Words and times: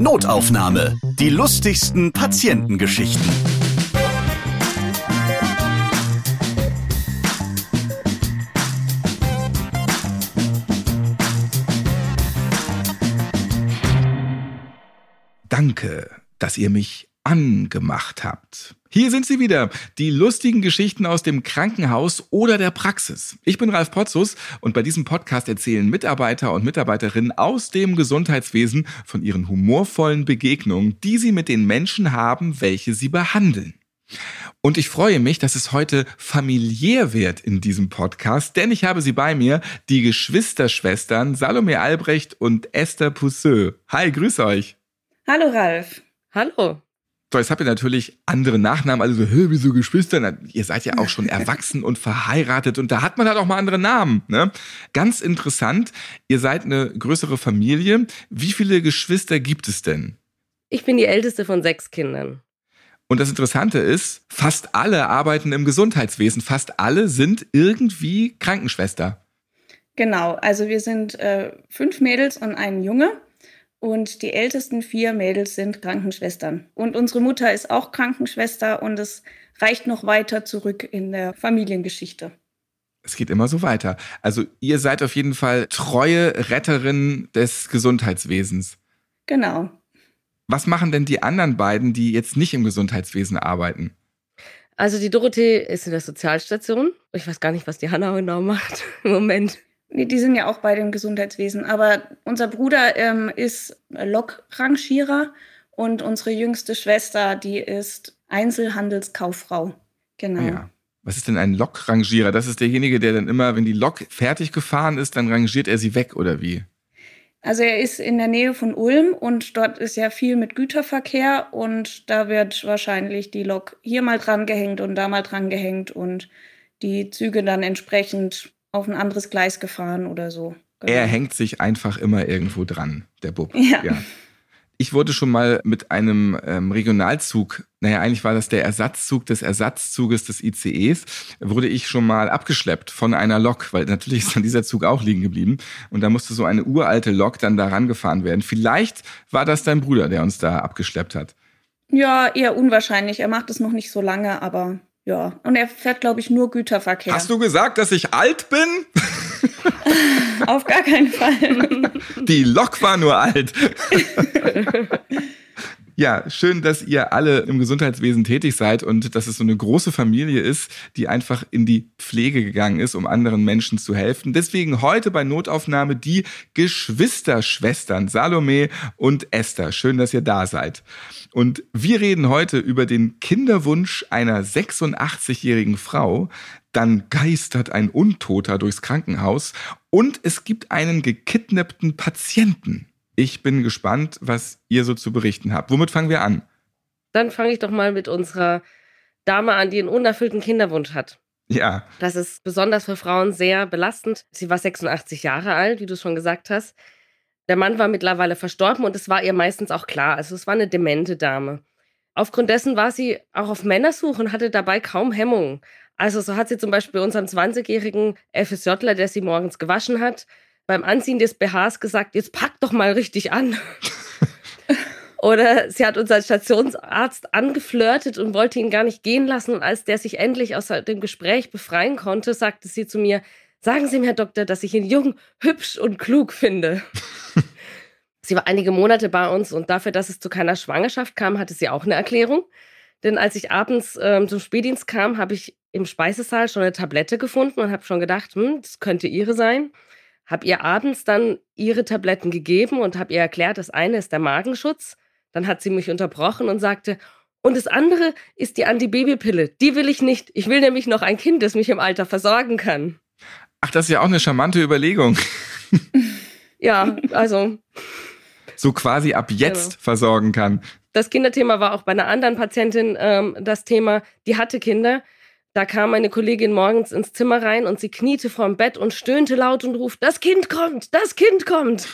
Notaufnahme. 0.00 0.96
Die 1.18 1.28
lustigsten 1.28 2.12
Patientengeschichten. 2.12 3.28
Danke, 15.48 16.08
dass 16.38 16.56
ihr 16.56 16.70
mich 16.70 17.07
angemacht 17.28 18.24
habt. 18.24 18.74
Hier 18.88 19.10
sind 19.10 19.26
sie 19.26 19.38
wieder, 19.38 19.68
die 19.98 20.08
lustigen 20.08 20.62
Geschichten 20.62 21.04
aus 21.04 21.22
dem 21.22 21.42
Krankenhaus 21.42 22.28
oder 22.30 22.56
der 22.56 22.70
Praxis. 22.70 23.36
Ich 23.44 23.58
bin 23.58 23.68
Ralf 23.68 23.90
Potzus 23.90 24.34
und 24.62 24.72
bei 24.72 24.82
diesem 24.82 25.04
Podcast 25.04 25.46
erzählen 25.46 25.86
Mitarbeiter 25.86 26.54
und 26.54 26.64
Mitarbeiterinnen 26.64 27.32
aus 27.32 27.70
dem 27.70 27.96
Gesundheitswesen 27.96 28.86
von 29.04 29.22
ihren 29.22 29.46
humorvollen 29.46 30.24
Begegnungen, 30.24 30.98
die 31.04 31.18
sie 31.18 31.32
mit 31.32 31.48
den 31.48 31.66
Menschen 31.66 32.12
haben, 32.12 32.62
welche 32.62 32.94
sie 32.94 33.10
behandeln. 33.10 33.74
Und 34.62 34.78
ich 34.78 34.88
freue 34.88 35.20
mich, 35.20 35.38
dass 35.38 35.54
es 35.54 35.72
heute 35.72 36.06
familiär 36.16 37.12
wird 37.12 37.40
in 37.40 37.60
diesem 37.60 37.90
Podcast, 37.90 38.56
denn 38.56 38.72
ich 38.72 38.84
habe 38.84 39.02
sie 39.02 39.12
bei 39.12 39.34
mir, 39.34 39.60
die 39.90 40.00
Geschwisterschwestern 40.00 41.34
Salome 41.34 41.78
Albrecht 41.78 42.40
und 42.40 42.72
Esther 42.72 43.10
Pousseux. 43.10 43.74
Hi, 43.88 44.10
grüß 44.10 44.40
euch. 44.40 44.76
Hallo 45.26 45.50
Ralf. 45.52 46.00
Hallo. 46.32 46.80
So, 47.30 47.38
jetzt 47.38 47.50
habt 47.50 47.60
ihr 47.60 47.66
natürlich 47.66 48.18
andere 48.24 48.58
Nachnamen, 48.58 49.02
also 49.02 49.22
so, 49.22 49.30
hä, 49.30 49.46
wieso 49.48 49.74
Geschwister? 49.74 50.18
Na, 50.18 50.38
ihr 50.50 50.64
seid 50.64 50.86
ja 50.86 50.96
auch 50.96 51.10
schon 51.10 51.28
erwachsen 51.28 51.84
und 51.84 51.98
verheiratet 51.98 52.78
und 52.78 52.90
da 52.90 53.02
hat 53.02 53.18
man 53.18 53.28
halt 53.28 53.36
auch 53.36 53.44
mal 53.44 53.58
andere 53.58 53.78
Namen. 53.78 54.22
Ne? 54.28 54.50
Ganz 54.94 55.20
interessant, 55.20 55.92
ihr 56.28 56.38
seid 56.38 56.64
eine 56.64 56.90
größere 56.90 57.36
Familie. 57.36 58.06
Wie 58.30 58.52
viele 58.52 58.80
Geschwister 58.80 59.40
gibt 59.40 59.68
es 59.68 59.82
denn? 59.82 60.16
Ich 60.70 60.84
bin 60.84 60.96
die 60.96 61.04
älteste 61.04 61.44
von 61.44 61.62
sechs 61.62 61.90
Kindern. 61.90 62.40
Und 63.08 63.20
das 63.20 63.28
Interessante 63.28 63.78
ist, 63.78 64.24
fast 64.30 64.74
alle 64.74 65.08
arbeiten 65.08 65.52
im 65.52 65.64
Gesundheitswesen, 65.64 66.42
fast 66.42 66.78
alle 66.78 67.08
sind 67.08 67.46
irgendwie 67.52 68.36
Krankenschwester. 68.38 69.26
Genau, 69.96 70.34
also 70.34 70.68
wir 70.68 70.80
sind 70.80 71.18
äh, 71.18 71.52
fünf 71.68 72.00
Mädels 72.00 72.36
und 72.36 72.54
ein 72.54 72.84
Junge. 72.84 73.20
Und 73.80 74.22
die 74.22 74.32
ältesten 74.32 74.82
vier 74.82 75.12
Mädels 75.12 75.54
sind 75.54 75.80
Krankenschwestern. 75.82 76.66
Und 76.74 76.96
unsere 76.96 77.20
Mutter 77.20 77.52
ist 77.52 77.70
auch 77.70 77.92
Krankenschwester 77.92 78.82
und 78.82 78.98
es 78.98 79.22
reicht 79.60 79.86
noch 79.86 80.04
weiter 80.04 80.44
zurück 80.44 80.88
in 80.90 81.12
der 81.12 81.34
Familiengeschichte. 81.34 82.32
Es 83.02 83.16
geht 83.16 83.30
immer 83.30 83.48
so 83.48 83.62
weiter. 83.62 83.96
Also 84.20 84.44
ihr 84.60 84.78
seid 84.78 85.02
auf 85.02 85.14
jeden 85.14 85.34
Fall 85.34 85.66
treue 85.68 86.50
Retterin 86.50 87.28
des 87.34 87.68
Gesundheitswesens. 87.68 88.78
Genau. 89.26 89.70
Was 90.48 90.66
machen 90.66 90.92
denn 90.92 91.04
die 91.04 91.22
anderen 91.22 91.56
beiden, 91.56 91.92
die 91.92 92.12
jetzt 92.12 92.36
nicht 92.36 92.54
im 92.54 92.64
Gesundheitswesen 92.64 93.36
arbeiten? 93.36 93.92
Also 94.76 94.98
die 94.98 95.10
Dorothee 95.10 95.58
ist 95.58 95.86
in 95.86 95.92
der 95.92 96.00
Sozialstation. 96.00 96.92
Ich 97.12 97.26
weiß 97.26 97.40
gar 97.40 97.52
nicht, 97.52 97.66
was 97.66 97.78
die 97.78 97.90
Hanna 97.90 98.14
genau 98.14 98.40
macht 98.40 98.82
im 99.04 99.12
Moment. 99.12 99.58
Nee, 99.90 100.04
die 100.04 100.18
sind 100.18 100.34
ja 100.34 100.46
auch 100.46 100.58
bei 100.58 100.74
dem 100.74 100.92
Gesundheitswesen. 100.92 101.64
Aber 101.64 102.02
unser 102.24 102.48
Bruder 102.48 102.96
ähm, 102.96 103.30
ist 103.34 103.76
Lokrangierer 103.88 105.32
und 105.70 106.02
unsere 106.02 106.30
jüngste 106.30 106.74
Schwester, 106.74 107.36
die 107.36 107.58
ist 107.58 108.18
Einzelhandelskauffrau. 108.28 109.74
Genau. 110.18 110.42
Ja. 110.42 110.70
Was 111.02 111.16
ist 111.16 111.28
denn 111.28 111.38
ein 111.38 111.54
Lokrangierer? 111.54 112.32
Das 112.32 112.46
ist 112.46 112.60
derjenige, 112.60 113.00
der 113.00 113.14
dann 113.14 113.28
immer, 113.28 113.56
wenn 113.56 113.64
die 113.64 113.72
Lok 113.72 114.04
fertig 114.10 114.52
gefahren 114.52 114.98
ist, 114.98 115.16
dann 115.16 115.32
rangiert 115.32 115.66
er 115.66 115.78
sie 115.78 115.94
weg, 115.94 116.16
oder 116.16 116.42
wie? 116.42 116.64
Also 117.40 117.62
er 117.62 117.78
ist 117.78 118.00
in 118.00 118.18
der 118.18 118.28
Nähe 118.28 118.52
von 118.52 118.74
Ulm 118.74 119.14
und 119.14 119.56
dort 119.56 119.78
ist 119.78 119.96
ja 119.96 120.10
viel 120.10 120.36
mit 120.36 120.56
Güterverkehr 120.56 121.48
und 121.52 122.10
da 122.10 122.28
wird 122.28 122.64
wahrscheinlich 122.64 123.30
die 123.30 123.44
Lok 123.44 123.78
hier 123.80 124.02
mal 124.02 124.18
dran 124.18 124.44
gehängt 124.44 124.80
und 124.80 124.96
da 124.96 125.08
mal 125.08 125.22
dran 125.22 125.48
gehängt 125.48 125.92
und 125.92 126.28
die 126.82 127.10
Züge 127.10 127.44
dann 127.44 127.62
entsprechend 127.62 128.52
auf 128.78 128.88
ein 128.88 128.94
anderes 128.94 129.30
Gleis 129.30 129.60
gefahren 129.60 130.06
oder 130.06 130.30
so. 130.30 130.54
Genau. 130.80 130.92
Er 130.92 131.06
hängt 131.06 131.34
sich 131.34 131.60
einfach 131.60 131.98
immer 131.98 132.28
irgendwo 132.28 132.64
dran, 132.64 133.04
der 133.22 133.32
Bub. 133.32 133.54
Ja. 133.54 133.82
ja. 133.82 133.98
Ich 134.80 134.92
wurde 134.92 135.12
schon 135.12 135.30
mal 135.30 135.60
mit 135.64 135.90
einem 135.90 136.38
ähm, 136.46 136.70
Regionalzug, 136.70 137.66
naja, 137.80 137.98
eigentlich 137.98 138.22
war 138.22 138.34
das 138.34 138.48
der 138.48 138.62
Ersatzzug 138.62 139.26
des 139.26 139.42
Ersatzzuges 139.42 140.24
des 140.24 140.40
ICEs, 140.40 141.04
wurde 141.40 141.66
ich 141.66 141.88
schon 141.88 142.06
mal 142.06 142.30
abgeschleppt 142.30 142.92
von 142.92 143.12
einer 143.12 143.40
Lok, 143.40 143.72
weil 143.72 143.86
natürlich 143.86 144.24
ist 144.24 144.36
dann 144.36 144.44
dieser 144.44 144.62
Zug 144.62 144.84
auch 144.84 145.02
liegen 145.02 145.20
geblieben. 145.20 145.58
Und 145.90 146.02
da 146.02 146.10
musste 146.10 146.32
so 146.32 146.44
eine 146.44 146.62
uralte 146.62 147.10
Lok 147.10 147.40
dann 147.40 147.56
da 147.56 147.66
rangefahren 147.66 148.22
werden. 148.22 148.40
Vielleicht 148.40 149.02
war 149.32 149.44
das 149.44 149.64
dein 149.64 149.80
Bruder, 149.80 150.08
der 150.08 150.22
uns 150.22 150.38
da 150.38 150.60
abgeschleppt 150.60 151.16
hat. 151.16 151.34
Ja, 151.90 152.28
eher 152.28 152.56
unwahrscheinlich. 152.56 153.18
Er 153.18 153.28
macht 153.28 153.50
es 153.50 153.58
noch 153.58 153.72
nicht 153.72 153.90
so 153.90 154.00
lange, 154.00 154.42
aber 154.42 154.78
ja, 155.08 155.32
und 155.42 155.56
er 155.56 155.66
fährt, 155.68 156.02
glaube 156.02 156.20
ich, 156.20 156.28
nur 156.28 156.50
Güterverkehr. 156.50 157.14
Hast 157.14 157.30
du 157.30 157.38
gesagt, 157.38 157.78
dass 157.78 157.92
ich 157.92 158.12
alt 158.12 158.50
bin? 158.50 158.68
Auf 160.46 160.66
gar 160.66 160.82
keinen 160.82 161.08
Fall. 161.08 161.90
Die 162.24 162.44
Lok 162.44 162.82
war 162.82 162.98
nur 162.98 163.16
alt. 163.16 163.54
Ja, 166.00 166.30
schön, 166.30 166.62
dass 166.62 166.84
ihr 166.84 167.12
alle 167.12 167.40
im 167.40 167.58
Gesundheitswesen 167.58 168.22
tätig 168.22 168.54
seid 168.54 168.84
und 168.84 169.16
dass 169.16 169.26
es 169.26 169.38
so 169.38 169.42
eine 169.42 169.56
große 169.56 169.90
Familie 169.90 170.40
ist, 170.40 170.70
die 170.94 171.08
einfach 171.08 171.42
in 171.50 171.66
die 171.66 171.90
Pflege 171.98 172.44
gegangen 172.44 172.78
ist, 172.78 172.94
um 172.94 173.04
anderen 173.04 173.42
Menschen 173.42 173.78
zu 173.78 173.96
helfen. 173.96 174.32
Deswegen 174.32 174.80
heute 174.80 175.10
bei 175.10 175.24
Notaufnahme 175.24 175.96
die 175.96 176.22
Geschwisterschwestern 176.54 178.06
Salome 178.06 178.68
und 178.94 179.26
Esther. 179.32 179.72
Schön, 179.72 179.98
dass 179.98 180.14
ihr 180.14 180.20
da 180.20 180.46
seid. 180.46 180.84
Und 181.32 181.64
wir 181.72 182.00
reden 182.00 182.28
heute 182.28 182.58
über 182.58 182.86
den 182.86 183.18
Kinderwunsch 183.18 184.06
einer 184.08 184.44
86-jährigen 184.44 185.76
Frau. 185.76 186.28
Dann 186.70 187.08
geistert 187.10 187.72
ein 187.72 187.88
Untoter 187.90 188.56
durchs 188.58 188.82
Krankenhaus 188.82 189.52
und 189.90 190.20
es 190.22 190.44
gibt 190.44 190.70
einen 190.70 191.02
gekidnappten 191.02 191.96
Patienten. 191.96 192.87
Ich 193.18 193.42
bin 193.42 193.64
gespannt, 193.64 194.16
was 194.20 194.60
ihr 194.68 194.84
so 194.84 194.94
zu 194.94 195.12
berichten 195.12 195.52
habt. 195.52 195.72
Womit 195.72 195.90
fangen 195.90 196.08
wir 196.08 196.22
an? 196.22 196.42
Dann 197.10 197.32
fange 197.32 197.50
ich 197.50 197.58
doch 197.58 197.70
mal 197.70 197.90
mit 197.90 198.06
unserer 198.06 198.62
Dame 199.24 199.54
an, 199.54 199.70
die 199.70 199.80
einen 199.80 199.88
unerfüllten 199.88 200.38
Kinderwunsch 200.38 200.94
hat. 200.94 201.18
Ja. 201.48 201.84
Das 201.98 202.14
ist 202.14 202.44
besonders 202.44 202.84
für 202.84 202.94
Frauen 202.94 203.32
sehr 203.32 203.66
belastend. 203.66 204.24
Sie 204.30 204.48
war 204.50 204.58
86 204.58 205.24
Jahre 205.24 205.54
alt, 205.54 205.80
wie 205.80 205.86
du 205.86 205.96
schon 205.96 206.14
gesagt 206.14 206.48
hast. 206.48 206.76
Der 207.48 207.56
Mann 207.56 207.80
war 207.80 207.88
mittlerweile 207.88 208.36
verstorben 208.36 208.84
und 208.84 208.94
es 208.94 209.08
war 209.08 209.20
ihr 209.20 209.32
meistens 209.32 209.72
auch 209.72 209.88
klar. 209.88 210.16
Also 210.16 210.36
es 210.36 210.46
war 210.46 210.54
eine 210.54 210.68
demente 210.68 211.16
Dame. 211.16 211.64
Aufgrund 212.14 212.48
dessen 212.50 212.76
war 212.76 212.92
sie 212.92 213.18
auch 213.32 213.48
auf 213.48 213.64
Männersuche 213.64 214.22
und 214.22 214.30
hatte 214.30 214.48
dabei 214.48 214.78
kaum 214.78 215.10
Hemmungen. 215.10 215.60
Also 215.96 216.20
so 216.20 216.36
hat 216.36 216.48
sie 216.48 216.56
zum 216.56 216.70
Beispiel 216.70 217.00
unseren 217.00 217.26
20-jährigen 217.26 218.14
FSJler, 218.32 218.94
der 218.94 219.08
sie 219.08 219.22
morgens 219.22 219.58
gewaschen 219.58 220.00
hat, 220.00 220.28
beim 220.68 220.84
Anziehen 220.84 221.18
des 221.18 221.34
BHs 221.34 221.80
gesagt, 221.80 222.14
jetzt 222.14 222.32
pack 222.32 222.52
doch 222.60 222.72
mal 222.72 222.92
richtig 222.92 223.32
an. 223.32 223.56
Oder 225.20 225.70
sie 225.70 225.84
hat 225.84 225.96
unseren 225.96 226.22
Stationsarzt 226.22 227.34
angeflirtet 227.34 228.18
und 228.18 228.34
wollte 228.34 228.60
ihn 228.60 228.70
gar 228.70 228.84
nicht 228.84 229.02
gehen 229.02 229.26
lassen. 229.26 229.54
Und 229.54 229.62
als 229.62 229.84
der 229.84 229.98
sich 229.98 230.18
endlich 230.20 230.54
aus 230.54 230.68
dem 230.68 231.00
Gespräch 231.00 231.50
befreien 231.50 231.96
konnte, 231.96 232.34
sagte 232.34 232.68
sie 232.68 232.86
zu 232.86 232.98
mir, 232.98 233.22
sagen 233.60 233.88
Sie 233.88 233.98
mir, 233.98 234.08
Herr 234.08 234.14
Doktor, 234.14 234.44
dass 234.44 234.62
ich 234.62 234.74
ihn 234.74 234.84
jung, 234.84 235.14
hübsch 235.40 235.78
und 235.78 235.98
klug 235.98 236.32
finde. 236.32 236.82
sie 238.22 238.36
war 238.36 238.46
einige 238.46 238.70
Monate 238.70 239.08
bei 239.08 239.28
uns 239.28 239.52
und 239.52 239.70
dafür, 239.70 239.90
dass 239.90 240.10
es 240.10 240.20
zu 240.20 240.28
keiner 240.28 240.54
Schwangerschaft 240.54 241.16
kam, 241.16 241.38
hatte 241.38 241.54
sie 241.54 241.70
auch 241.70 241.84
eine 241.84 241.94
Erklärung. 241.94 242.44
Denn 243.02 243.16
als 243.16 243.36
ich 243.36 243.50
abends 243.50 243.98
ähm, 244.00 244.28
zum 244.28 244.38
Spätdienst 244.38 244.86
kam, 244.86 245.16
habe 245.16 245.32
ich 245.32 245.56
im 245.72 245.86
Speisesaal 245.86 246.48
schon 246.48 246.62
eine 246.62 246.72
Tablette 246.72 247.16
gefunden 247.16 247.60
und 247.60 247.72
habe 247.72 247.84
schon 247.84 248.00
gedacht, 248.00 248.34
hm, 248.34 248.60
das 248.60 248.80
könnte 248.80 249.06
ihre 249.06 249.32
sein 249.32 249.72
habe 250.28 250.46
ihr 250.46 250.62
abends 250.62 251.04
dann 251.04 251.38
ihre 251.56 251.84
Tabletten 251.84 252.30
gegeben 252.30 252.80
und 252.80 252.96
habe 252.96 253.14
ihr 253.14 253.20
erklärt, 253.20 253.58
das 253.58 253.70
eine 253.70 253.96
ist 253.96 254.12
der 254.12 254.18
Magenschutz. 254.20 254.96
Dann 255.32 255.46
hat 255.46 255.62
sie 255.62 255.70
mich 255.70 255.90
unterbrochen 255.90 256.48
und 256.48 256.60
sagte, 256.60 256.98
und 257.40 257.56
das 257.56 257.66
andere 257.66 258.14
ist 258.36 258.58
die 258.58 258.66
Antibabypille. 258.66 259.48
Die 259.48 259.74
will 259.74 259.88
ich 259.88 260.02
nicht. 260.02 260.30
Ich 260.34 260.48
will 260.48 260.60
nämlich 260.60 260.86
noch 260.86 261.02
ein 261.02 261.16
Kind, 261.16 261.42
das 261.42 261.54
mich 261.54 261.70
im 261.70 261.80
Alter 261.80 262.04
versorgen 262.04 262.58
kann. 262.58 263.00
Ach, 263.60 263.70
das 263.70 263.86
ist 263.86 263.90
ja 263.90 264.00
auch 264.00 264.06
eine 264.06 264.20
charmante 264.20 264.62
Überlegung. 264.62 265.16
ja, 266.58 266.96
also. 267.12 267.58
So 268.54 268.72
quasi 268.72 269.14
ab 269.14 269.30
jetzt 269.30 269.70
genau. 269.70 269.82
versorgen 269.82 270.32
kann. 270.32 270.60
Das 270.92 271.10
Kinderthema 271.10 271.58
war 271.60 271.72
auch 271.72 271.82
bei 271.82 271.92
einer 271.92 272.06
anderen 272.06 272.36
Patientin 272.36 272.96
ähm, 273.00 273.36
das 273.40 273.64
Thema, 273.64 274.02
die 274.26 274.36
hatte 274.36 274.60
Kinder 274.60 275.02
da 275.58 275.66
kam 275.66 275.90
meine 275.90 276.08
Kollegin 276.08 276.52
morgens 276.52 276.92
ins 276.92 277.12
Zimmer 277.12 277.42
rein 277.42 277.66
und 277.66 277.80
sie 277.80 277.88
kniete 277.88 278.30
vorm 278.30 278.56
Bett 278.56 278.78
und 278.78 278.94
stöhnte 278.94 279.34
laut 279.34 279.64
und 279.64 279.74
ruft, 279.74 280.00
das 280.00 280.20
Kind 280.20 280.48
kommt, 280.48 280.94
das 280.94 281.16
Kind 281.16 281.46
kommt. 281.46 281.88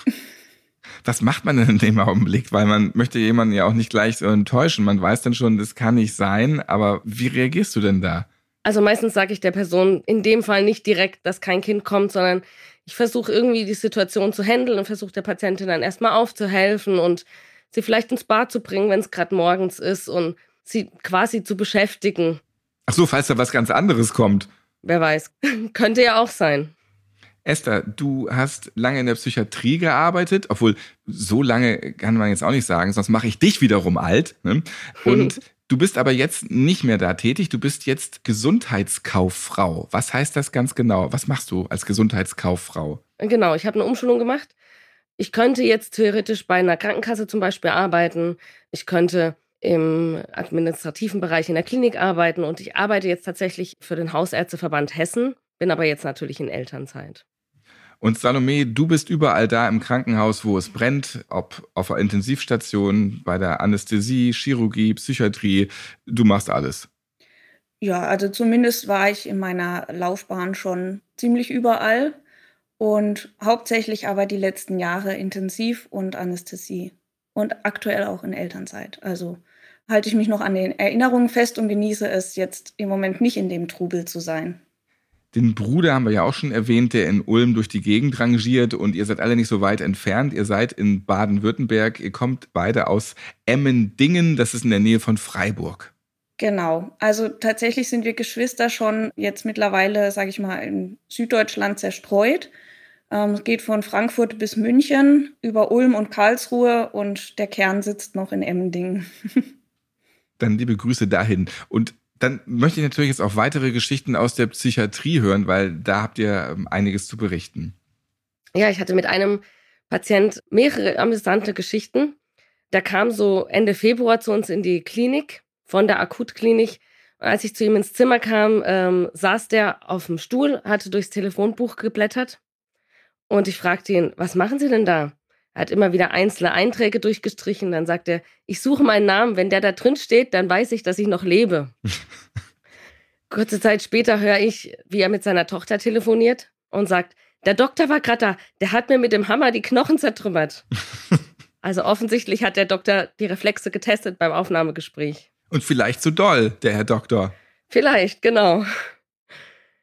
Was 1.04 1.22
macht 1.22 1.46
man 1.46 1.56
denn 1.56 1.70
in 1.70 1.78
dem 1.78 1.98
Augenblick? 1.98 2.52
Weil 2.52 2.66
man 2.66 2.90
möchte 2.92 3.18
jemanden 3.18 3.54
ja 3.54 3.64
auch 3.64 3.72
nicht 3.72 3.88
gleich 3.88 4.18
so 4.18 4.26
enttäuschen. 4.26 4.84
Man 4.84 5.00
weiß 5.00 5.22
dann 5.22 5.32
schon, 5.32 5.56
das 5.56 5.74
kann 5.74 5.94
nicht 5.94 6.14
sein, 6.14 6.60
aber 6.60 7.00
wie 7.04 7.28
reagierst 7.28 7.74
du 7.74 7.80
denn 7.80 8.02
da? 8.02 8.26
Also 8.64 8.82
meistens 8.82 9.14
sage 9.14 9.32
ich 9.32 9.40
der 9.40 9.50
Person 9.50 10.02
in 10.04 10.22
dem 10.22 10.42
Fall 10.42 10.62
nicht 10.62 10.86
direkt, 10.86 11.24
dass 11.24 11.40
kein 11.40 11.62
Kind 11.62 11.84
kommt, 11.84 12.12
sondern 12.12 12.42
ich 12.84 12.94
versuche 12.94 13.32
irgendwie 13.32 13.64
die 13.64 13.72
Situation 13.72 14.34
zu 14.34 14.42
handeln 14.42 14.78
und 14.78 14.84
versuche 14.84 15.12
der 15.12 15.22
Patientin 15.22 15.68
dann 15.68 15.82
erstmal 15.82 16.12
aufzuhelfen 16.12 16.98
und 16.98 17.24
sie 17.70 17.80
vielleicht 17.80 18.12
ins 18.12 18.24
Bad 18.24 18.52
zu 18.52 18.60
bringen, 18.60 18.90
wenn 18.90 19.00
es 19.00 19.10
gerade 19.10 19.34
morgens 19.34 19.78
ist 19.78 20.10
und 20.10 20.36
sie 20.64 20.90
quasi 21.02 21.42
zu 21.42 21.56
beschäftigen. 21.56 22.40
Ach 22.86 22.94
so, 22.94 23.06
falls 23.06 23.28
da 23.28 23.38
was 23.38 23.52
ganz 23.52 23.70
anderes 23.70 24.12
kommt. 24.12 24.48
Wer 24.82 25.00
weiß. 25.00 25.32
Könnte 25.72 26.02
ja 26.02 26.20
auch 26.20 26.28
sein. 26.28 26.74
Esther, 27.44 27.82
du 27.82 28.28
hast 28.30 28.72
lange 28.74 29.00
in 29.00 29.06
der 29.06 29.14
Psychiatrie 29.14 29.76
gearbeitet, 29.76 30.46
obwohl 30.48 30.76
so 31.04 31.42
lange 31.42 31.92
kann 31.92 32.16
man 32.16 32.30
jetzt 32.30 32.42
auch 32.42 32.50
nicht 32.50 32.64
sagen, 32.64 32.92
sonst 32.92 33.10
mache 33.10 33.26
ich 33.26 33.38
dich 33.38 33.60
wiederum 33.60 33.98
alt. 33.98 34.36
Ne? 34.42 34.62
Und 35.04 35.40
du 35.68 35.76
bist 35.76 35.98
aber 35.98 36.10
jetzt 36.10 36.50
nicht 36.50 36.84
mehr 36.84 36.96
da 36.96 37.14
tätig, 37.14 37.50
du 37.50 37.58
bist 37.58 37.84
jetzt 37.84 38.24
Gesundheitskauffrau. 38.24 39.88
Was 39.90 40.14
heißt 40.14 40.36
das 40.36 40.52
ganz 40.52 40.74
genau? 40.74 41.12
Was 41.12 41.26
machst 41.26 41.50
du 41.50 41.66
als 41.66 41.84
Gesundheitskauffrau? 41.84 43.04
Genau, 43.18 43.54
ich 43.54 43.66
habe 43.66 43.78
eine 43.78 43.88
Umschulung 43.88 44.18
gemacht. 44.18 44.54
Ich 45.16 45.30
könnte 45.30 45.62
jetzt 45.62 45.94
theoretisch 45.94 46.46
bei 46.46 46.56
einer 46.56 46.76
Krankenkasse 46.76 47.26
zum 47.26 47.40
Beispiel 47.40 47.70
arbeiten. 47.70 48.36
Ich 48.70 48.86
könnte 48.86 49.36
im 49.64 50.22
administrativen 50.32 51.20
Bereich 51.20 51.48
in 51.48 51.54
der 51.54 51.64
Klinik 51.64 51.96
arbeiten 51.96 52.44
und 52.44 52.60
ich 52.60 52.76
arbeite 52.76 53.08
jetzt 53.08 53.24
tatsächlich 53.24 53.76
für 53.80 53.96
den 53.96 54.12
Hausärzteverband 54.12 54.96
Hessen, 54.96 55.34
bin 55.58 55.70
aber 55.70 55.84
jetzt 55.84 56.04
natürlich 56.04 56.38
in 56.38 56.48
Elternzeit. 56.48 57.24
Und 57.98 58.18
Salome, 58.18 58.66
du 58.66 58.86
bist 58.86 59.08
überall 59.08 59.48
da 59.48 59.66
im 59.66 59.80
Krankenhaus, 59.80 60.44
wo 60.44 60.58
es 60.58 60.68
brennt, 60.68 61.24
ob 61.30 61.66
auf 61.72 61.86
der 61.86 61.96
Intensivstation, 61.96 63.22
bei 63.24 63.38
der 63.38 63.62
Anästhesie, 63.62 64.32
Chirurgie, 64.34 64.92
Psychiatrie. 64.92 65.68
Du 66.04 66.24
machst 66.24 66.50
alles. 66.50 66.88
Ja, 67.80 68.02
also 68.02 68.28
zumindest 68.28 68.88
war 68.88 69.10
ich 69.10 69.26
in 69.26 69.38
meiner 69.38 69.86
Laufbahn 69.90 70.54
schon 70.54 71.00
ziemlich 71.16 71.50
überall 71.50 72.12
und 72.76 73.34
hauptsächlich 73.42 74.08
aber 74.08 74.26
die 74.26 74.36
letzten 74.36 74.78
Jahre 74.78 75.14
Intensiv 75.14 75.86
und 75.88 76.16
Anästhesie 76.16 76.92
und 77.32 77.64
aktuell 77.64 78.04
auch 78.04 78.22
in 78.22 78.34
Elternzeit. 78.34 79.02
Also 79.02 79.38
halte 79.88 80.08
ich 80.08 80.14
mich 80.14 80.28
noch 80.28 80.40
an 80.40 80.54
den 80.54 80.78
Erinnerungen 80.78 81.28
fest 81.28 81.58
und 81.58 81.68
genieße 81.68 82.08
es 82.08 82.36
jetzt 82.36 82.74
im 82.76 82.88
Moment 82.88 83.20
nicht 83.20 83.36
in 83.36 83.48
dem 83.48 83.68
Trubel 83.68 84.04
zu 84.04 84.20
sein. 84.20 84.60
Den 85.34 85.54
Bruder 85.54 85.94
haben 85.94 86.04
wir 86.04 86.12
ja 86.12 86.22
auch 86.22 86.34
schon 86.34 86.52
erwähnt, 86.52 86.92
der 86.92 87.08
in 87.08 87.20
Ulm 87.20 87.54
durch 87.54 87.66
die 87.66 87.80
Gegend 87.80 88.20
rangiert 88.20 88.72
und 88.72 88.94
ihr 88.94 89.04
seid 89.04 89.18
alle 89.18 89.34
nicht 89.34 89.48
so 89.48 89.60
weit 89.60 89.80
entfernt. 89.80 90.32
Ihr 90.32 90.44
seid 90.44 90.72
in 90.72 91.04
Baden-Württemberg. 91.04 91.98
Ihr 91.98 92.12
kommt 92.12 92.52
beide 92.52 92.86
aus 92.86 93.16
Emmendingen, 93.44 94.36
das 94.36 94.54
ist 94.54 94.64
in 94.64 94.70
der 94.70 94.78
Nähe 94.78 95.00
von 95.00 95.16
Freiburg. 95.16 95.92
Genau. 96.36 96.90
Also 97.00 97.28
tatsächlich 97.28 97.88
sind 97.88 98.04
wir 98.04 98.14
Geschwister 98.14 98.70
schon 98.70 99.10
jetzt 99.16 99.44
mittlerweile, 99.44 100.12
sage 100.12 100.30
ich 100.30 100.38
mal, 100.38 100.58
in 100.58 100.98
Süddeutschland 101.08 101.80
zerstreut. 101.80 102.50
Ähm, 103.10 103.30
es 103.30 103.44
geht 103.44 103.62
von 103.62 103.82
Frankfurt 103.82 104.38
bis 104.38 104.56
München 104.56 105.34
über 105.42 105.72
Ulm 105.72 105.94
und 105.96 106.10
Karlsruhe 106.10 106.90
und 106.90 107.38
der 107.38 107.48
Kern 107.48 107.82
sitzt 107.82 108.14
noch 108.14 108.30
in 108.30 108.42
Emmendingen. 108.42 109.06
Dann 110.38 110.58
liebe 110.58 110.76
Grüße 110.76 111.06
dahin. 111.06 111.48
Und 111.68 111.94
dann 112.18 112.40
möchte 112.46 112.80
ich 112.80 112.84
natürlich 112.84 113.10
jetzt 113.10 113.20
auch 113.20 113.36
weitere 113.36 113.72
Geschichten 113.72 114.16
aus 114.16 114.34
der 114.34 114.46
Psychiatrie 114.46 115.20
hören, 115.20 115.46
weil 115.46 115.72
da 115.72 116.02
habt 116.02 116.18
ihr 116.18 116.48
ähm, 116.50 116.68
einiges 116.68 117.06
zu 117.06 117.16
berichten. 117.16 117.74
Ja, 118.54 118.70
ich 118.70 118.80
hatte 118.80 118.94
mit 118.94 119.06
einem 119.06 119.40
Patient 119.90 120.42
mehrere 120.50 120.98
amüsante 120.98 121.54
Geschichten. 121.54 122.16
Der 122.72 122.82
kam 122.82 123.10
so 123.10 123.46
Ende 123.46 123.74
Februar 123.74 124.20
zu 124.20 124.32
uns 124.32 124.48
in 124.48 124.62
die 124.62 124.82
Klinik 124.82 125.42
von 125.64 125.86
der 125.86 126.00
Akutklinik. 126.00 126.80
Als 127.18 127.44
ich 127.44 127.54
zu 127.54 127.64
ihm 127.64 127.76
ins 127.76 127.92
Zimmer 127.92 128.18
kam, 128.18 128.62
ähm, 128.66 129.10
saß 129.12 129.48
der 129.48 129.88
auf 129.88 130.06
dem 130.06 130.18
Stuhl, 130.18 130.60
hatte 130.64 130.90
durchs 130.90 131.10
Telefonbuch 131.10 131.76
geblättert. 131.76 132.40
Und 133.28 133.48
ich 133.48 133.56
fragte 133.56 133.92
ihn, 133.92 134.12
was 134.16 134.34
machen 134.34 134.58
Sie 134.58 134.68
denn 134.68 134.84
da? 134.84 135.12
Er 135.54 135.62
hat 135.62 135.70
immer 135.70 135.92
wieder 135.92 136.10
einzelne 136.10 136.52
Einträge 136.52 137.00
durchgestrichen. 137.00 137.70
Dann 137.70 137.86
sagt 137.86 138.08
er, 138.08 138.22
ich 138.46 138.60
suche 138.60 138.82
meinen 138.82 139.06
Namen. 139.06 139.36
Wenn 139.36 139.50
der 139.50 139.60
da 139.60 139.72
drin 139.72 139.96
steht, 139.96 140.34
dann 140.34 140.50
weiß 140.50 140.72
ich, 140.72 140.82
dass 140.82 140.98
ich 140.98 141.06
noch 141.06 141.22
lebe. 141.22 141.70
Kurze 143.30 143.60
Zeit 143.60 143.82
später 143.82 144.20
höre 144.20 144.40
ich, 144.40 144.76
wie 144.86 145.00
er 145.00 145.08
mit 145.08 145.22
seiner 145.22 145.46
Tochter 145.46 145.78
telefoniert 145.78 146.50
und 146.70 146.88
sagt, 146.88 147.16
der 147.46 147.54
Doktor 147.54 147.88
war 147.88 148.00
gerade 148.00 148.18
da, 148.18 148.36
der 148.60 148.72
hat 148.72 148.88
mir 148.88 148.98
mit 148.98 149.12
dem 149.12 149.28
Hammer 149.28 149.50
die 149.50 149.62
Knochen 149.62 149.98
zertrümmert. 149.98 150.64
also 151.60 151.84
offensichtlich 151.84 152.42
hat 152.42 152.56
der 152.56 152.64
Doktor 152.64 153.08
die 153.20 153.26
Reflexe 153.26 153.70
getestet 153.70 154.18
beim 154.18 154.32
Aufnahmegespräch. 154.32 155.30
Und 155.50 155.62
vielleicht 155.62 156.02
zu 156.02 156.10
doll, 156.10 156.50
der 156.62 156.72
Herr 156.72 156.84
Doktor. 156.84 157.32
Vielleicht, 157.68 158.22
genau. 158.22 158.64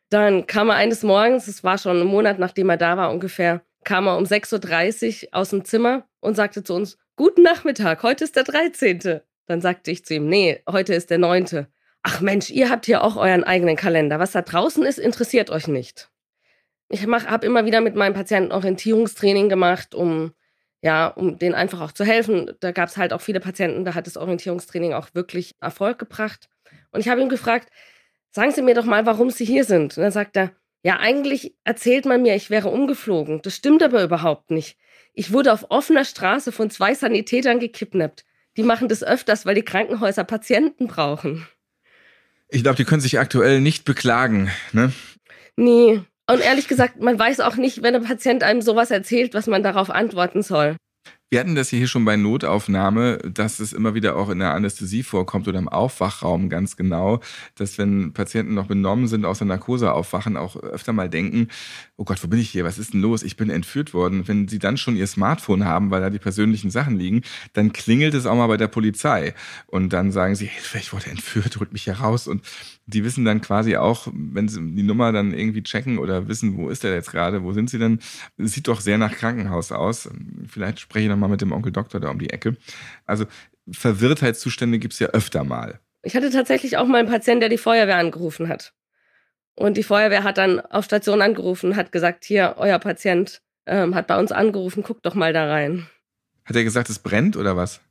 Dann 0.10 0.48
kam 0.48 0.70
er 0.70 0.76
eines 0.76 1.04
Morgens, 1.04 1.48
es 1.48 1.64
war 1.64 1.78
schon 1.78 2.02
ein 2.02 2.08
Monat, 2.08 2.40
nachdem 2.40 2.70
er 2.70 2.78
da 2.78 2.98
war 2.98 3.12
ungefähr, 3.12 3.62
kam 3.84 4.08
er 4.08 4.18
um 4.18 4.24
6.30 4.24 5.24
Uhr 5.24 5.30
aus 5.32 5.50
dem 5.50 5.66
Zimmer 5.66 6.08
und 6.20 6.36
sagte 6.36 6.64
zu 6.64 6.74
uns, 6.74 6.98
Guten 7.16 7.44
Nachmittag, 7.44 8.04
heute 8.04 8.24
ist 8.24 8.36
der 8.36 8.44
13. 8.44 9.22
Dann 9.46 9.62
sagte 9.62 9.92
ich 9.92 10.06
zu 10.06 10.16
ihm, 10.16 10.28
nee, 10.28 10.64
heute 10.70 10.94
ist 10.94 11.10
der 11.10 11.18
9. 11.18 11.68
Ach 12.04 12.22
Mensch, 12.22 12.50
ihr 12.50 12.70
habt 12.70 12.86
hier 12.86 13.04
auch 13.04 13.16
euren 13.16 13.44
eigenen 13.44 13.76
Kalender. 13.76 14.18
Was 14.18 14.32
da 14.32 14.42
draußen 14.42 14.84
ist, 14.84 14.98
interessiert 14.98 15.50
euch 15.50 15.68
nicht. 15.68 16.10
Ich 16.90 17.06
habe 17.06 17.46
immer 17.46 17.66
wieder 17.66 17.82
mit 17.82 17.96
meinen 17.96 18.14
Patienten 18.14 18.52
Orientierungstraining 18.52 19.50
gemacht, 19.50 19.94
um 19.94 20.34
ja, 20.82 21.08
um 21.08 21.38
denen 21.38 21.54
einfach 21.54 21.80
auch 21.80 21.92
zu 21.92 22.04
helfen. 22.04 22.52
Da 22.60 22.72
gab 22.72 22.90
es 22.90 22.98
halt 22.98 23.14
auch 23.14 23.22
viele 23.22 23.40
Patienten, 23.40 23.86
da 23.86 23.94
hat 23.94 24.08
das 24.08 24.18
Orientierungstraining 24.18 24.94
auch 24.94 25.10
wirklich 25.14 25.56
Erfolg 25.62 26.00
gebracht. 26.00 26.50
Und 26.92 27.02
ich 27.02 27.10
habe 27.10 27.22
ihn 27.22 27.30
gefragt, 27.30 27.70
sagen 28.32 28.52
Sie 28.52 28.62
mir 28.62 28.74
doch 28.74 28.86
mal, 28.86 29.06
warum 29.06 29.30
Sie 29.30 29.46
hier 29.46 29.64
sind. 29.64 29.98
Und 29.98 30.04
dann 30.04 30.12
sagt 30.12 30.36
er, 30.36 30.52
ja, 30.84 30.98
eigentlich 31.00 31.54
erzählt 31.64 32.06
man 32.06 32.22
mir, 32.22 32.36
ich 32.36 32.50
wäre 32.50 32.70
umgeflogen. 32.70 33.42
Das 33.44 33.56
stimmt 33.56 33.84
aber 33.84 34.04
überhaupt 34.04 34.52
nicht. 34.52 34.78
Ich 35.14 35.32
wurde 35.32 35.54
auf 35.54 35.66
offener 35.70 36.06
Straße 36.06 36.52
von 36.52 36.70
zwei 36.70 36.94
Sanitätern 36.94 37.60
gekidnappt. 37.60 38.26
Die 38.58 38.64
machen 38.64 38.88
das 38.88 39.04
öfters, 39.04 39.46
weil 39.46 39.56
die 39.56 39.64
Krankenhäuser 39.64 40.24
Patienten 40.24 40.88
brauchen. 40.88 41.48
Ich 42.50 42.64
glaube, 42.64 42.78
die 42.78 42.84
können 42.84 43.02
sich 43.02 43.20
aktuell 43.20 43.62
nicht 43.62 43.86
beklagen, 43.86 44.52
ne? 44.74 44.92
Nee. 45.56 46.02
Und 46.28 46.40
ehrlich 46.42 46.68
gesagt, 46.68 47.00
man 47.00 47.18
weiß 47.18 47.42
auch 47.42 47.56
nicht, 47.56 47.84
wenn 47.84 47.96
ein 47.96 48.04
Patient 48.04 48.44
einem 48.44 48.62
sowas 48.62 48.92
erzählt, 48.92 49.34
was 49.34 49.48
man 49.48 49.64
darauf 49.64 49.90
antworten 49.90 50.44
soll. 50.44 50.76
Wir 51.34 51.40
hatten 51.40 51.56
das 51.56 51.70
hier 51.70 51.88
schon 51.88 52.04
bei 52.04 52.18
Notaufnahme, 52.18 53.20
dass 53.20 53.62
es 53.62 53.72
immer 53.72 53.96
wieder 53.96 54.18
auch 54.18 54.28
in 54.28 54.40
der 54.40 54.54
Anästhesie 54.54 55.02
vorkommt 55.02 55.48
oder 55.48 55.60
im 55.60 55.70
Aufwachraum 55.70 56.50
ganz 56.50 56.76
genau, 56.76 57.22
dass 57.56 57.78
wenn 57.78 58.12
Patienten 58.12 58.54
noch 58.54 58.66
benommen 58.66 59.08
sind, 59.08 59.24
aus 59.24 59.38
der 59.38 59.48
Narkose 59.48 59.94
aufwachen, 59.94 60.36
auch 60.36 60.58
öfter 60.58 60.92
mal 60.92 61.10
denken, 61.10 61.48
oh 61.96 62.04
Gott, 62.04 62.22
wo 62.22 62.28
bin 62.28 62.38
ich 62.38 62.50
hier? 62.50 62.66
Was 62.66 62.78
ist 62.78 62.92
denn 62.92 63.02
los? 63.02 63.24
Ich 63.24 63.38
bin 63.38 63.50
entführt 63.50 63.94
worden. 63.94 64.28
Wenn 64.28 64.50
sie 64.50 64.60
dann 64.60 64.76
schon 64.76 64.98
ihr 64.98 65.08
Smartphone 65.08 65.64
haben, 65.64 65.90
weil 65.90 66.02
da 66.02 66.10
die 66.10 66.20
persönlichen 66.20 66.70
Sachen 66.70 66.98
liegen, 66.98 67.22
dann 67.54 67.72
klingelt 67.72 68.14
es 68.14 68.26
auch 68.26 68.36
mal 68.36 68.48
bei 68.48 68.58
der 68.58 68.68
Polizei. 68.68 69.34
Und 69.68 69.94
dann 69.94 70.12
sagen 70.12 70.36
sie, 70.36 70.48
Hilfe, 70.48 70.80
ich 70.80 70.92
wurde 70.92 71.12
entführt, 71.12 71.62
holt 71.62 71.72
mich 71.72 71.84
hier 71.84 71.94
raus. 71.94 72.28
Und 72.28 72.44
die 72.88 73.06
wissen 73.06 73.24
dann 73.24 73.40
quasi 73.40 73.78
auch, 73.78 74.10
wenn 74.14 74.50
sie 74.50 74.60
die 74.60 74.84
Nummer 74.84 75.14
dann 75.14 75.34
irgendwie 75.34 75.64
checken 75.64 75.98
oder 75.98 76.28
wissen, 76.28 76.58
wo 76.58 76.70
ist 76.70 76.84
der 76.84 76.94
jetzt 76.94 77.12
gerade, 77.12 77.42
wo 77.44 77.54
sind 77.54 77.70
sie 77.70 77.80
denn? 77.80 78.00
Sieht 78.38 78.68
doch 78.68 78.82
sehr 78.82 78.98
nach 78.98 79.14
Krankenhaus 79.14 79.72
aus. 79.72 80.10
Vielleicht 80.50 80.82
spreche 80.82 81.06
ich 81.06 81.10
nochmal 81.22 81.30
mit 81.30 81.42
dem 81.42 81.52
Onkel 81.52 81.72
Doktor 81.72 82.00
da 82.00 82.10
um 82.10 82.20
die 82.20 82.32
Ecke. 82.32 82.58
Also 83.06 83.26
Verwirrtheitszustände 83.72 84.80
gibt 84.80 84.94
es 84.94 85.00
ja 85.00 85.08
öfter 85.10 85.44
mal. 85.44 85.80
Ich 86.02 86.16
hatte 86.16 86.32
tatsächlich 86.32 86.78
auch 86.78 86.88
mal 86.88 86.98
einen 86.98 87.08
Patienten, 87.08 87.42
der 87.42 87.50
die 87.50 87.60
Feuerwehr 87.60 87.98
angerufen 87.98 88.50
hat. 88.50 88.74
Und 89.56 89.78
die 89.78 89.84
Feuerwehr 89.84 90.24
hat 90.24 90.40
dann 90.40 90.60
auf 90.60 90.86
Station 90.86 91.22
angerufen, 91.22 91.76
hat 91.76 91.92
gesagt, 91.92 92.26
hier, 92.26 92.56
euer 92.58 92.80
Patient 92.80 93.42
ähm, 93.68 93.94
hat 93.94 94.08
bei 94.08 94.18
uns 94.18 94.32
angerufen, 94.32 94.82
guckt 94.82 95.06
doch 95.06 95.14
mal 95.14 95.32
da 95.34 95.48
rein. 95.48 95.88
Hat 96.46 96.56
er 96.56 96.64
gesagt, 96.64 96.90
es 96.90 96.98
brennt 96.98 97.38
oder 97.38 97.56
was? 97.56 97.82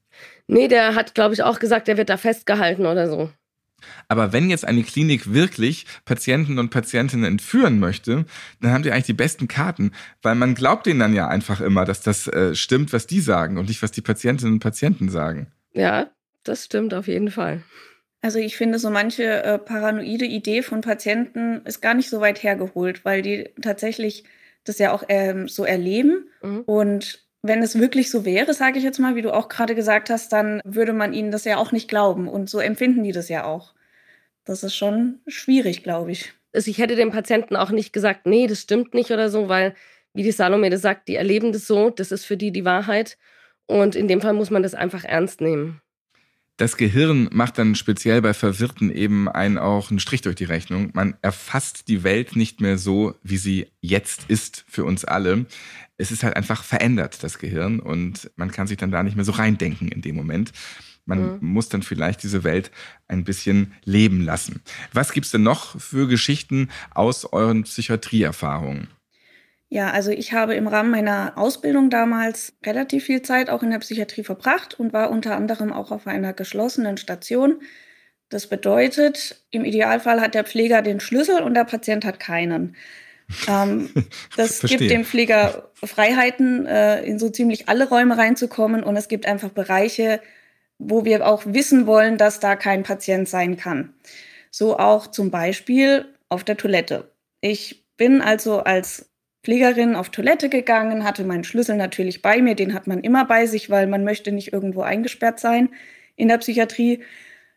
Nee, 0.48 0.66
der 0.66 0.96
hat, 0.96 1.14
glaube 1.14 1.34
ich, 1.34 1.44
auch 1.44 1.60
gesagt, 1.60 1.88
er 1.88 1.96
wird 1.96 2.08
da 2.08 2.16
festgehalten 2.16 2.86
oder 2.86 3.08
so. 3.08 3.30
Aber 4.08 4.32
wenn 4.32 4.50
jetzt 4.50 4.64
eine 4.64 4.82
Klinik 4.82 5.32
wirklich 5.32 5.86
Patienten 6.04 6.58
und 6.58 6.70
Patientinnen 6.70 7.24
entführen 7.24 7.78
möchte, 7.78 8.24
dann 8.60 8.72
haben 8.72 8.82
die 8.82 8.92
eigentlich 8.92 9.06
die 9.06 9.12
besten 9.12 9.48
Karten, 9.48 9.92
weil 10.22 10.34
man 10.34 10.54
glaubt 10.54 10.86
denen 10.86 11.00
dann 11.00 11.14
ja 11.14 11.28
einfach 11.28 11.60
immer, 11.60 11.84
dass 11.84 12.00
das 12.02 12.26
äh, 12.28 12.54
stimmt, 12.54 12.92
was 12.92 13.06
die 13.06 13.20
sagen 13.20 13.58
und 13.58 13.68
nicht, 13.68 13.82
was 13.82 13.92
die 13.92 14.02
Patientinnen 14.02 14.54
und 14.54 14.60
Patienten 14.60 15.08
sagen. 15.08 15.48
Ja, 15.72 16.10
das 16.44 16.64
stimmt 16.64 16.94
auf 16.94 17.06
jeden 17.06 17.30
Fall. 17.30 17.62
Also 18.22 18.38
ich 18.38 18.56
finde, 18.56 18.78
so 18.78 18.90
manche 18.90 19.42
äh, 19.42 19.58
paranoide 19.58 20.26
Idee 20.26 20.62
von 20.62 20.82
Patienten 20.82 21.62
ist 21.64 21.80
gar 21.80 21.94
nicht 21.94 22.10
so 22.10 22.20
weit 22.20 22.42
hergeholt, 22.42 23.04
weil 23.04 23.22
die 23.22 23.48
tatsächlich 23.62 24.24
das 24.64 24.78
ja 24.78 24.92
auch 24.92 25.04
ähm, 25.08 25.48
so 25.48 25.64
erleben. 25.64 26.28
Mhm. 26.42 26.60
Und 26.60 27.24
wenn 27.42 27.62
es 27.62 27.78
wirklich 27.78 28.10
so 28.10 28.24
wäre, 28.24 28.52
sage 28.52 28.78
ich 28.78 28.84
jetzt 28.84 28.98
mal, 28.98 29.16
wie 29.16 29.22
du 29.22 29.32
auch 29.32 29.48
gerade 29.48 29.74
gesagt 29.74 30.10
hast, 30.10 30.32
dann 30.32 30.60
würde 30.64 30.92
man 30.92 31.12
ihnen 31.12 31.30
das 31.30 31.44
ja 31.44 31.56
auch 31.56 31.72
nicht 31.72 31.88
glauben. 31.88 32.28
Und 32.28 32.50
so 32.50 32.58
empfinden 32.58 33.02
die 33.02 33.12
das 33.12 33.28
ja 33.28 33.44
auch. 33.44 33.74
Das 34.44 34.62
ist 34.62 34.74
schon 34.74 35.20
schwierig, 35.26 35.82
glaube 35.82 36.12
ich. 36.12 36.32
Also 36.52 36.70
ich 36.70 36.78
hätte 36.78 36.96
dem 36.96 37.10
Patienten 37.10 37.56
auch 37.56 37.70
nicht 37.70 37.92
gesagt, 37.92 38.26
nee, 38.26 38.46
das 38.46 38.60
stimmt 38.60 38.94
nicht 38.94 39.10
oder 39.10 39.30
so, 39.30 39.48
weil, 39.48 39.74
wie 40.12 40.22
die 40.22 40.32
Salome 40.32 40.70
das 40.70 40.82
sagt, 40.82 41.08
die 41.08 41.16
erleben 41.16 41.52
das 41.52 41.66
so, 41.66 41.90
das 41.90 42.12
ist 42.12 42.24
für 42.24 42.36
die 42.36 42.50
die 42.52 42.64
Wahrheit. 42.64 43.16
Und 43.66 43.94
in 43.94 44.08
dem 44.08 44.20
Fall 44.20 44.32
muss 44.32 44.50
man 44.50 44.62
das 44.62 44.74
einfach 44.74 45.04
ernst 45.04 45.40
nehmen. 45.40 45.80
Das 46.60 46.76
Gehirn 46.76 47.30
macht 47.32 47.56
dann 47.56 47.74
speziell 47.74 48.20
bei 48.20 48.34
Verwirrten 48.34 48.94
eben 48.94 49.30
einen 49.30 49.56
auch 49.56 49.88
einen 49.88 49.98
Strich 49.98 50.20
durch 50.20 50.36
die 50.36 50.44
Rechnung. 50.44 50.90
Man 50.92 51.16
erfasst 51.22 51.88
die 51.88 52.04
Welt 52.04 52.36
nicht 52.36 52.60
mehr 52.60 52.76
so, 52.76 53.14
wie 53.22 53.38
sie 53.38 53.68
jetzt 53.80 54.24
ist 54.28 54.66
für 54.68 54.84
uns 54.84 55.06
alle. 55.06 55.46
Es 55.96 56.12
ist 56.12 56.22
halt 56.22 56.36
einfach 56.36 56.62
verändert, 56.62 57.22
das 57.22 57.38
Gehirn, 57.38 57.80
und 57.80 58.30
man 58.36 58.50
kann 58.50 58.66
sich 58.66 58.76
dann 58.76 58.90
da 58.90 59.02
nicht 59.02 59.16
mehr 59.16 59.24
so 59.24 59.32
reindenken 59.32 59.88
in 59.88 60.02
dem 60.02 60.14
Moment. 60.16 60.52
Man 61.06 61.36
mhm. 61.36 61.38
muss 61.40 61.70
dann 61.70 61.82
vielleicht 61.82 62.22
diese 62.24 62.44
Welt 62.44 62.70
ein 63.08 63.24
bisschen 63.24 63.72
leben 63.86 64.20
lassen. 64.20 64.60
Was 64.92 65.12
gibt's 65.12 65.30
denn 65.30 65.42
noch 65.42 65.80
für 65.80 66.08
Geschichten 66.08 66.68
aus 66.90 67.24
euren 67.24 67.62
Psychiatrieerfahrungen? 67.62 68.88
Ja, 69.72 69.92
also 69.92 70.10
ich 70.10 70.32
habe 70.32 70.56
im 70.56 70.66
Rahmen 70.66 70.90
meiner 70.90 71.34
Ausbildung 71.36 71.90
damals 71.90 72.54
relativ 72.66 73.04
viel 73.04 73.22
Zeit 73.22 73.48
auch 73.48 73.62
in 73.62 73.70
der 73.70 73.78
Psychiatrie 73.78 74.24
verbracht 74.24 74.78
und 74.78 74.92
war 74.92 75.10
unter 75.10 75.36
anderem 75.36 75.72
auch 75.72 75.92
auf 75.92 76.08
einer 76.08 76.32
geschlossenen 76.32 76.96
Station. 76.96 77.62
Das 78.30 78.48
bedeutet, 78.48 79.44
im 79.52 79.64
Idealfall 79.64 80.20
hat 80.20 80.34
der 80.34 80.44
Pfleger 80.44 80.82
den 80.82 80.98
Schlüssel 80.98 81.40
und 81.40 81.54
der 81.54 81.64
Patient 81.64 82.04
hat 82.04 82.18
keinen. 82.18 82.74
Ähm, 83.46 83.90
das 84.36 84.60
gibt 84.60 84.90
dem 84.90 85.04
Pfleger 85.04 85.70
Freiheiten, 85.74 86.66
äh, 86.66 87.04
in 87.04 87.20
so 87.20 87.30
ziemlich 87.30 87.68
alle 87.68 87.88
Räume 87.88 88.18
reinzukommen 88.18 88.82
und 88.82 88.96
es 88.96 89.06
gibt 89.06 89.24
einfach 89.24 89.50
Bereiche, 89.50 90.20
wo 90.78 91.04
wir 91.04 91.24
auch 91.24 91.44
wissen 91.46 91.86
wollen, 91.86 92.18
dass 92.18 92.40
da 92.40 92.56
kein 92.56 92.82
Patient 92.82 93.28
sein 93.28 93.56
kann. 93.56 93.94
So 94.50 94.80
auch 94.80 95.06
zum 95.06 95.30
Beispiel 95.30 96.06
auf 96.28 96.42
der 96.42 96.56
Toilette. 96.56 97.12
Ich 97.40 97.84
bin 97.96 98.20
also 98.20 98.60
als 98.60 99.09
Pflegerin 99.42 99.96
auf 99.96 100.10
Toilette 100.10 100.48
gegangen, 100.48 101.04
hatte 101.04 101.24
meinen 101.24 101.44
Schlüssel 101.44 101.76
natürlich 101.76 102.22
bei 102.22 102.42
mir, 102.42 102.54
den 102.54 102.74
hat 102.74 102.86
man 102.86 103.00
immer 103.00 103.24
bei 103.24 103.46
sich, 103.46 103.70
weil 103.70 103.86
man 103.86 104.04
möchte 104.04 104.32
nicht 104.32 104.52
irgendwo 104.52 104.82
eingesperrt 104.82 105.40
sein 105.40 105.70
in 106.16 106.28
der 106.28 106.38
Psychiatrie. 106.38 107.02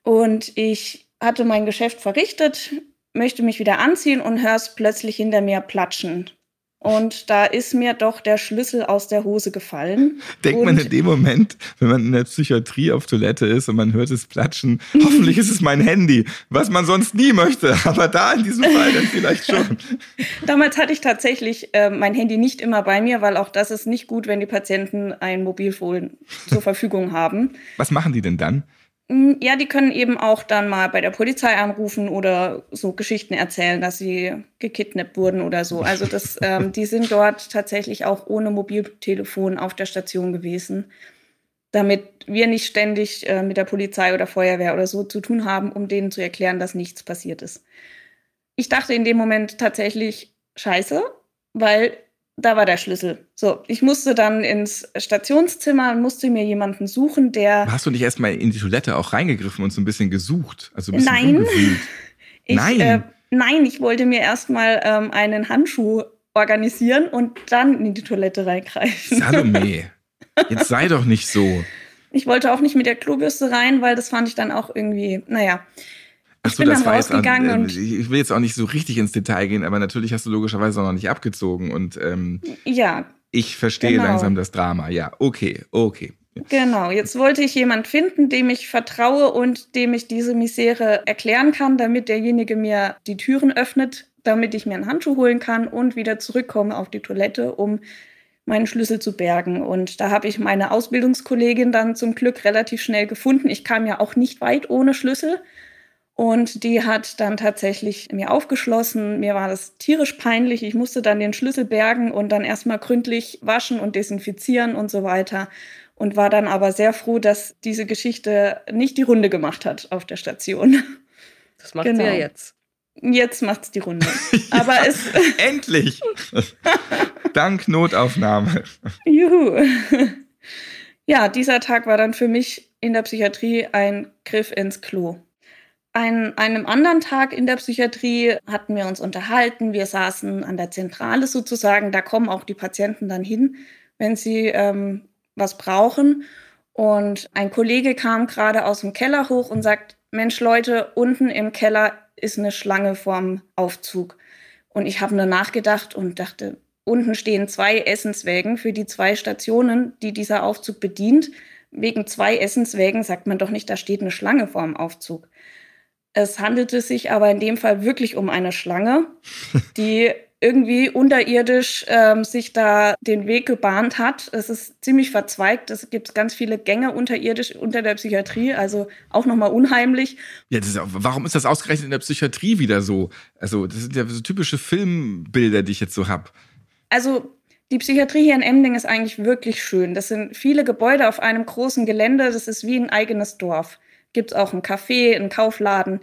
Und 0.04 0.54
ich 0.56 1.10
hatte 1.22 1.46
mein 1.46 1.66
Geschäft 1.66 2.00
verrichtet, 2.00 2.72
möchte 3.14 3.44
mich 3.44 3.60
wieder 3.60 3.80
anziehen 3.80 4.22
und 4.22 4.42
höre 4.42 4.62
plötzlich 4.76 5.18
hinter 5.18 5.42
mir 5.42 5.62
platschen. 5.62 6.30
Und 6.84 7.30
da 7.30 7.46
ist 7.46 7.74
mir 7.74 7.94
doch 7.94 8.20
der 8.20 8.38
Schlüssel 8.38 8.84
aus 8.84 9.08
der 9.08 9.24
Hose 9.24 9.52
gefallen. 9.52 10.22
Denkt 10.44 10.60
und 10.60 10.66
man 10.66 10.78
in 10.78 10.90
dem 10.90 11.06
Moment, 11.06 11.58
wenn 11.80 11.88
man 11.88 12.06
in 12.06 12.12
der 12.12 12.26
Psychiatrie 12.26 12.92
auf 12.92 13.06
Toilette 13.06 13.46
ist 13.46 13.70
und 13.70 13.78
man 13.78 13.94
hört 13.94 14.12
es 14.12 14.26
platschen, 14.26 14.82
hoffentlich 14.94 15.38
ist 15.38 15.50
es 15.50 15.62
mein 15.62 15.80
Handy, 15.80 16.26
was 16.50 16.70
man 16.70 16.86
sonst 16.86 17.16
nie 17.16 17.32
möchte, 17.32 17.78
aber 17.86 18.10
da 18.10 18.34
in 18.34 18.44
diesem 18.44 18.66
Fall 18.66 18.92
dann 18.92 19.06
vielleicht 19.06 19.46
schon. 19.46 19.78
Damals 20.46 20.78
hatte 20.78 20.92
ich 20.92 21.00
tatsächlich 21.00 21.70
äh, 21.74 21.90
mein 21.90 22.14
Handy 22.14 22.38
nicht 22.38 22.60
immer 22.60 22.84
bei 22.84 23.02
mir, 23.02 23.22
weil 23.22 23.38
auch 23.38 23.50
das 23.50 23.72
ist 23.72 23.88
nicht 23.88 24.08
gut, 24.08 24.28
wenn 24.28 24.42
die 24.42 24.46
Patienten 24.46 25.14
ein 25.14 25.44
Mobilfon 25.44 26.12
zur 26.50 26.62
Verfügung 26.62 27.14
haben. 27.14 27.52
Was 27.78 27.92
machen 27.92 28.12
die 28.12 28.22
denn 28.22 28.38
dann? 28.38 28.64
Mm, 29.10 29.34
ja, 29.42 29.56
die 29.56 29.68
können 29.68 29.92
eben 29.92 30.18
auch 30.18 30.44
dann 30.44 30.70
mal 30.70 30.88
bei 30.90 31.02
der 31.02 31.12
Polizei 31.12 31.56
anrufen 31.56 32.08
oder 32.10 32.64
so 32.72 32.94
Geschichten 32.94 33.34
erzählen, 33.34 33.82
dass 33.82 33.98
sie 33.98 34.44
gekidnappt 34.60 35.18
wurden 35.18 35.42
oder 35.42 35.66
so. 35.66 35.82
Also 35.82 36.06
das, 36.06 36.38
ähm, 36.42 36.72
die 36.72 36.86
sind 36.86 37.12
dort 37.12 37.52
tatsächlich 37.52 38.06
auch 38.06 38.28
ohne 38.28 38.52
Mobiltelefon 38.52 39.58
auf 39.60 39.74
der 39.74 39.86
Station 39.86 40.34
gewesen, 40.34 40.92
damit 41.72 42.04
wir 42.28 42.48
nicht 42.48 42.66
ständig 42.68 43.28
äh, 43.30 43.44
mit 43.44 43.58
der 43.58 43.66
Polizei 43.66 44.14
oder 44.14 44.28
Feuerwehr 44.28 44.74
oder 44.74 44.88
so 44.88 45.04
zu 45.04 45.22
tun 45.22 45.46
haben, 45.46 45.72
um 45.72 45.88
denen 45.88 46.12
zu 46.12 46.22
erklären, 46.22 46.60
dass 46.60 46.76
nichts 46.76 47.04
passiert 47.04 47.42
ist. 47.42 47.66
Ich 48.56 48.70
dachte 48.70 48.94
in 48.94 49.04
dem 49.04 49.18
Moment 49.18 49.58
tatsächlich, 49.58 50.36
scheiße, 50.56 51.04
weil 51.54 51.98
da 52.36 52.56
war 52.56 52.66
der 52.66 52.78
Schlüssel. 52.78 53.28
So, 53.36 53.64
ich 53.68 53.82
musste 53.82 54.16
dann 54.16 54.44
ins 54.44 54.88
Stationszimmer 54.98 55.92
und 55.92 56.02
musste 56.02 56.30
mir 56.30 56.44
jemanden 56.44 56.88
suchen, 56.88 57.32
der. 57.32 57.72
Hast 57.72 57.86
du 57.86 57.92
nicht 57.92 58.02
erstmal 58.02 58.34
in 58.34 58.52
die 58.52 58.60
Toilette 58.60 58.96
auch 58.96 59.14
reingegriffen 59.14 59.64
und 59.64 59.72
so 59.72 59.82
ein 59.82 59.86
bisschen 59.86 60.10
gesucht? 60.10 60.72
Also 60.74 60.92
ein 60.92 60.98
bisschen 60.98 61.14
Nein. 61.14 61.48
ich, 62.46 62.56
nein. 62.56 62.80
Äh, 62.80 63.00
nein, 63.30 63.66
ich 63.66 63.82
wollte 63.82 64.06
mir 64.06 64.20
erstmal 64.20 64.82
ähm, 64.84 65.12
einen 65.12 65.50
Handschuh 65.50 66.04
organisieren 66.34 67.08
und 67.08 67.40
dann 67.50 67.86
in 67.86 67.94
die 67.94 68.02
Toilette 68.02 68.46
reingreifen. 68.46 69.20
Salome, 69.20 69.92
jetzt 70.50 70.68
sei 70.68 70.88
doch 70.88 71.06
nicht 71.06 71.28
so. 71.28 71.64
Ich 72.10 72.26
wollte 72.26 72.52
auch 72.52 72.60
nicht 72.60 72.76
mit 72.76 72.86
der 72.86 72.96
Klobürste 72.96 73.52
rein, 73.52 73.82
weil 73.82 73.96
das 73.96 74.10
fand 74.10 74.28
ich 74.28 74.36
dann 74.36 74.52
auch 74.52 74.76
irgendwie, 74.76 75.24
naja. 75.28 75.66
Ach 76.46 76.52
so, 76.52 76.64
das 76.64 76.86
war 76.86 76.98
jetzt 76.98 77.14
auch, 77.14 77.24
äh, 77.24 77.66
ich 77.66 78.10
will 78.10 78.18
jetzt 78.18 78.32
auch 78.32 78.40
nicht 78.40 78.54
so 78.54 78.66
richtig 78.66 78.98
ins 78.98 79.14
Detail 79.14 79.48
gehen, 79.48 79.64
aber 79.64 79.80
natürlich 79.80 80.12
hast 80.12 80.26
du 80.26 80.30
logischerweise 80.30 80.82
auch 80.82 80.86
noch 80.86 80.94
nicht 80.94 81.10
abgezogen 81.10 81.72
und 81.72 81.98
ähm, 82.02 82.42
ja. 82.66 83.06
Ich 83.32 83.56
verstehe 83.56 83.92
genau. 83.92 84.04
langsam 84.04 84.36
das 84.36 84.52
Drama. 84.52 84.90
Ja, 84.90 85.14
okay, 85.20 85.64
okay. 85.72 86.14
Genau, 86.50 86.92
jetzt 86.92 87.18
wollte 87.18 87.44
ich 87.44 87.56
jemand 87.56 87.88
finden, 87.88 88.28
dem 88.28 88.50
ich 88.50 88.68
vertraue 88.68 89.32
und 89.32 89.76
dem 89.76 89.94
ich 89.94 90.08
diese 90.08 90.36
Misere 90.36 91.06
erklären 91.06 91.52
kann, 91.52 91.78
damit 91.78 92.10
derjenige 92.10 92.56
mir 92.56 92.98
die 93.08 93.18
Türen 93.18 93.52
öffnet, 93.52 94.08
damit 94.24 94.54
ich 94.54 94.66
mir 94.66 94.76
einen 94.76 94.88
Handschuh 94.88 95.16
holen 95.16 95.40
kann 95.40 95.68
und 95.68 95.96
wieder 95.96 96.20
zurückkomme 96.20 96.76
auf 96.76 96.90
die 96.90 97.02
Toilette, 97.02 97.54
um 97.54 97.80
meinen 98.46 98.68
Schlüssel 98.68 99.00
zu 99.00 99.16
bergen. 99.16 99.62
Und 99.62 100.02
da 100.02 100.10
habe 100.10 100.28
ich 100.28 100.40
meine 100.40 100.72
Ausbildungskollegin 100.72 101.72
dann 101.72 101.96
zum 101.96 102.16
Glück 102.16 102.44
relativ 102.44 102.82
schnell 102.82 103.08
gefunden. 103.08 103.50
Ich 103.50 103.64
kam 103.64 103.86
ja 103.86 104.00
auch 104.00 104.16
nicht 104.16 104.42
weit 104.42 104.70
ohne 104.70 104.94
Schlüssel. 104.94 105.40
Und 106.16 106.64
die 106.64 106.84
hat 106.84 107.20
dann 107.20 107.38
tatsächlich 107.38 108.12
mir 108.12 108.30
aufgeschlossen. 108.30 109.20
Mir 109.20 109.34
war 109.34 109.48
das 109.48 109.78
tierisch 109.78 110.14
peinlich. 110.14 110.62
Ich 110.62 110.76
musste 110.76 111.02
dann 111.02 111.20
den 111.20 111.34
Schlüssel 111.34 111.66
bergen 111.66 112.12
und 112.12 112.30
dann 112.30 112.44
erstmal 112.44 112.78
gründlich 112.78 113.40
waschen 113.42 113.80
und 113.80 113.96
desinfizieren 113.96 114.76
und 114.76 114.92
so 114.92 115.04
weiter. 115.04 115.50
Und 115.96 116.16
war 116.16 116.30
dann 116.30 116.48
aber 116.48 116.72
sehr 116.72 116.94
froh, 116.94 117.18
dass 117.18 117.56
diese 117.64 117.86
Geschichte 117.86 118.62
nicht 118.72 118.98
die 118.98 119.04
Runde 119.04 119.30
gemacht 119.30 119.66
hat 119.66 119.88
auf 119.92 120.06
der 120.06 120.18
Station. 120.18 120.84
Das 121.58 121.74
macht 121.74 121.86
genau. 121.86 122.04
sie 122.04 122.10
ja 122.10 122.14
jetzt. 122.14 122.56
Jetzt 123.02 123.42
macht's 123.42 123.72
die 123.72 123.80
Runde. 123.80 124.06
Aber 124.52 124.86
es. 124.86 125.00
Endlich! 125.38 126.00
Dank 127.34 127.68
Notaufnahme. 127.68 128.64
Juhu. 129.06 129.66
Ja, 131.06 131.28
dieser 131.28 131.60
Tag 131.60 131.88
war 131.88 131.98
dann 131.98 132.14
für 132.14 132.28
mich 132.28 132.70
in 132.80 132.94
der 132.94 133.02
Psychiatrie 133.02 133.68
ein 133.72 134.12
Griff 134.26 134.52
ins 134.52 134.82
Klo. 134.82 135.20
An 135.96 136.36
einem 136.40 136.66
anderen 136.66 137.02
Tag 137.02 137.34
in 137.34 137.46
der 137.46 137.58
Psychiatrie 137.58 138.38
hatten 138.48 138.76
wir 138.76 138.88
uns 138.88 139.00
unterhalten. 139.00 139.74
Wir 139.74 139.86
saßen 139.86 140.44
an 140.44 140.58
der 140.58 140.72
Zentrale 140.72 141.28
sozusagen. 141.28 141.92
Da 141.92 142.02
kommen 142.02 142.30
auch 142.30 142.44
die 142.44 142.56
Patienten 142.56 143.10
dann 143.10 143.24
hin, 143.24 143.58
wenn 144.00 144.16
sie 144.16 144.48
ähm, 144.48 145.08
was 145.36 145.58
brauchen. 145.60 146.24
Und 146.74 147.30
ein 147.36 147.52
Kollege 147.52 147.94
kam 147.94 148.26
gerade 148.26 148.66
aus 148.66 148.82
dem 148.82 148.94
Keller 148.94 149.30
hoch 149.30 149.52
und 149.52 149.62
sagt, 149.62 149.98
Mensch 150.10 150.40
Leute, 150.40 150.92
unten 150.96 151.30
im 151.30 151.52
Keller 151.52 151.94
ist 152.16 152.40
eine 152.40 152.52
Schlange 152.52 152.96
vorm 152.96 153.44
Aufzug. 153.56 154.18
Und 154.70 154.88
ich 154.88 155.00
habe 155.00 155.16
nur 155.16 155.28
nachgedacht 155.28 155.94
und 155.94 156.18
dachte, 156.18 156.58
unten 156.86 157.14
stehen 157.14 157.48
zwei 157.48 157.78
Essenswägen 157.78 158.58
für 158.58 158.74
die 158.74 158.88
zwei 158.88 159.16
Stationen, 159.16 159.94
die 160.02 160.12
dieser 160.12 160.42
Aufzug 160.42 160.80
bedient. 160.80 161.30
Wegen 161.70 162.08
zwei 162.08 162.38
Essenswägen 162.38 163.04
sagt 163.04 163.28
man 163.28 163.38
doch 163.38 163.52
nicht, 163.52 163.70
da 163.70 163.78
steht 163.78 164.02
eine 164.02 164.12
Schlange 164.12 164.48
vorm 164.48 164.76
Aufzug. 164.76 165.28
Es 166.14 166.40
handelte 166.40 166.82
sich 166.82 167.12
aber 167.12 167.30
in 167.32 167.40
dem 167.40 167.58
Fall 167.58 167.84
wirklich 167.84 168.16
um 168.16 168.30
eine 168.30 168.52
Schlange, 168.52 169.08
die 169.78 170.12
irgendwie 170.44 170.90
unterirdisch 170.90 171.86
ähm, 171.88 172.26
sich 172.26 172.52
da 172.52 172.96
den 173.00 173.28
Weg 173.28 173.46
gebahnt 173.46 173.98
hat. 173.98 174.30
Es 174.34 174.50
ist 174.50 174.84
ziemlich 174.84 175.10
verzweigt. 175.10 175.72
Es 175.72 175.90
gibt 175.90 176.14
ganz 176.14 176.34
viele 176.34 176.58
Gänge 176.58 176.92
unterirdisch 176.92 177.56
unter 177.56 177.82
der 177.82 177.96
Psychiatrie, 177.96 178.54
also 178.54 178.88
auch 179.10 179.26
nochmal 179.26 179.52
unheimlich. 179.52 180.18
Ja, 180.50 180.60
ist 180.60 180.78
warum 180.84 181.26
ist 181.26 181.34
das 181.34 181.46
ausgerechnet 181.46 181.86
in 181.86 181.92
der 181.92 182.00
Psychiatrie 182.00 182.60
wieder 182.60 182.82
so? 182.82 183.10
Also, 183.40 183.68
das 183.68 183.78
sind 183.78 183.96
ja 183.96 184.06
so 184.06 184.20
typische 184.20 184.58
Filmbilder, 184.58 185.64
die 185.64 185.72
ich 185.72 185.80
jetzt 185.80 185.94
so 185.94 186.10
habe. 186.10 186.30
Also, 186.90 187.38
die 187.72 187.78
Psychiatrie 187.78 188.24
hier 188.24 188.36
in 188.36 188.42
Emding 188.42 188.76
ist 188.76 188.86
eigentlich 188.86 189.20
wirklich 189.20 189.64
schön. 189.64 189.94
Das 189.94 190.10
sind 190.10 190.36
viele 190.36 190.66
Gebäude 190.66 191.08
auf 191.08 191.22
einem 191.22 191.46
großen 191.46 191.86
Gelände. 191.86 192.32
Das 192.32 192.50
ist 192.50 192.66
wie 192.68 192.76
ein 192.76 192.90
eigenes 192.90 193.38
Dorf 193.38 193.80
gibt 194.14 194.32
es 194.32 194.38
auch 194.38 194.54
ein 194.54 194.62
Café, 194.62 195.16
einen 195.16 195.30
Kaufladen. 195.30 196.00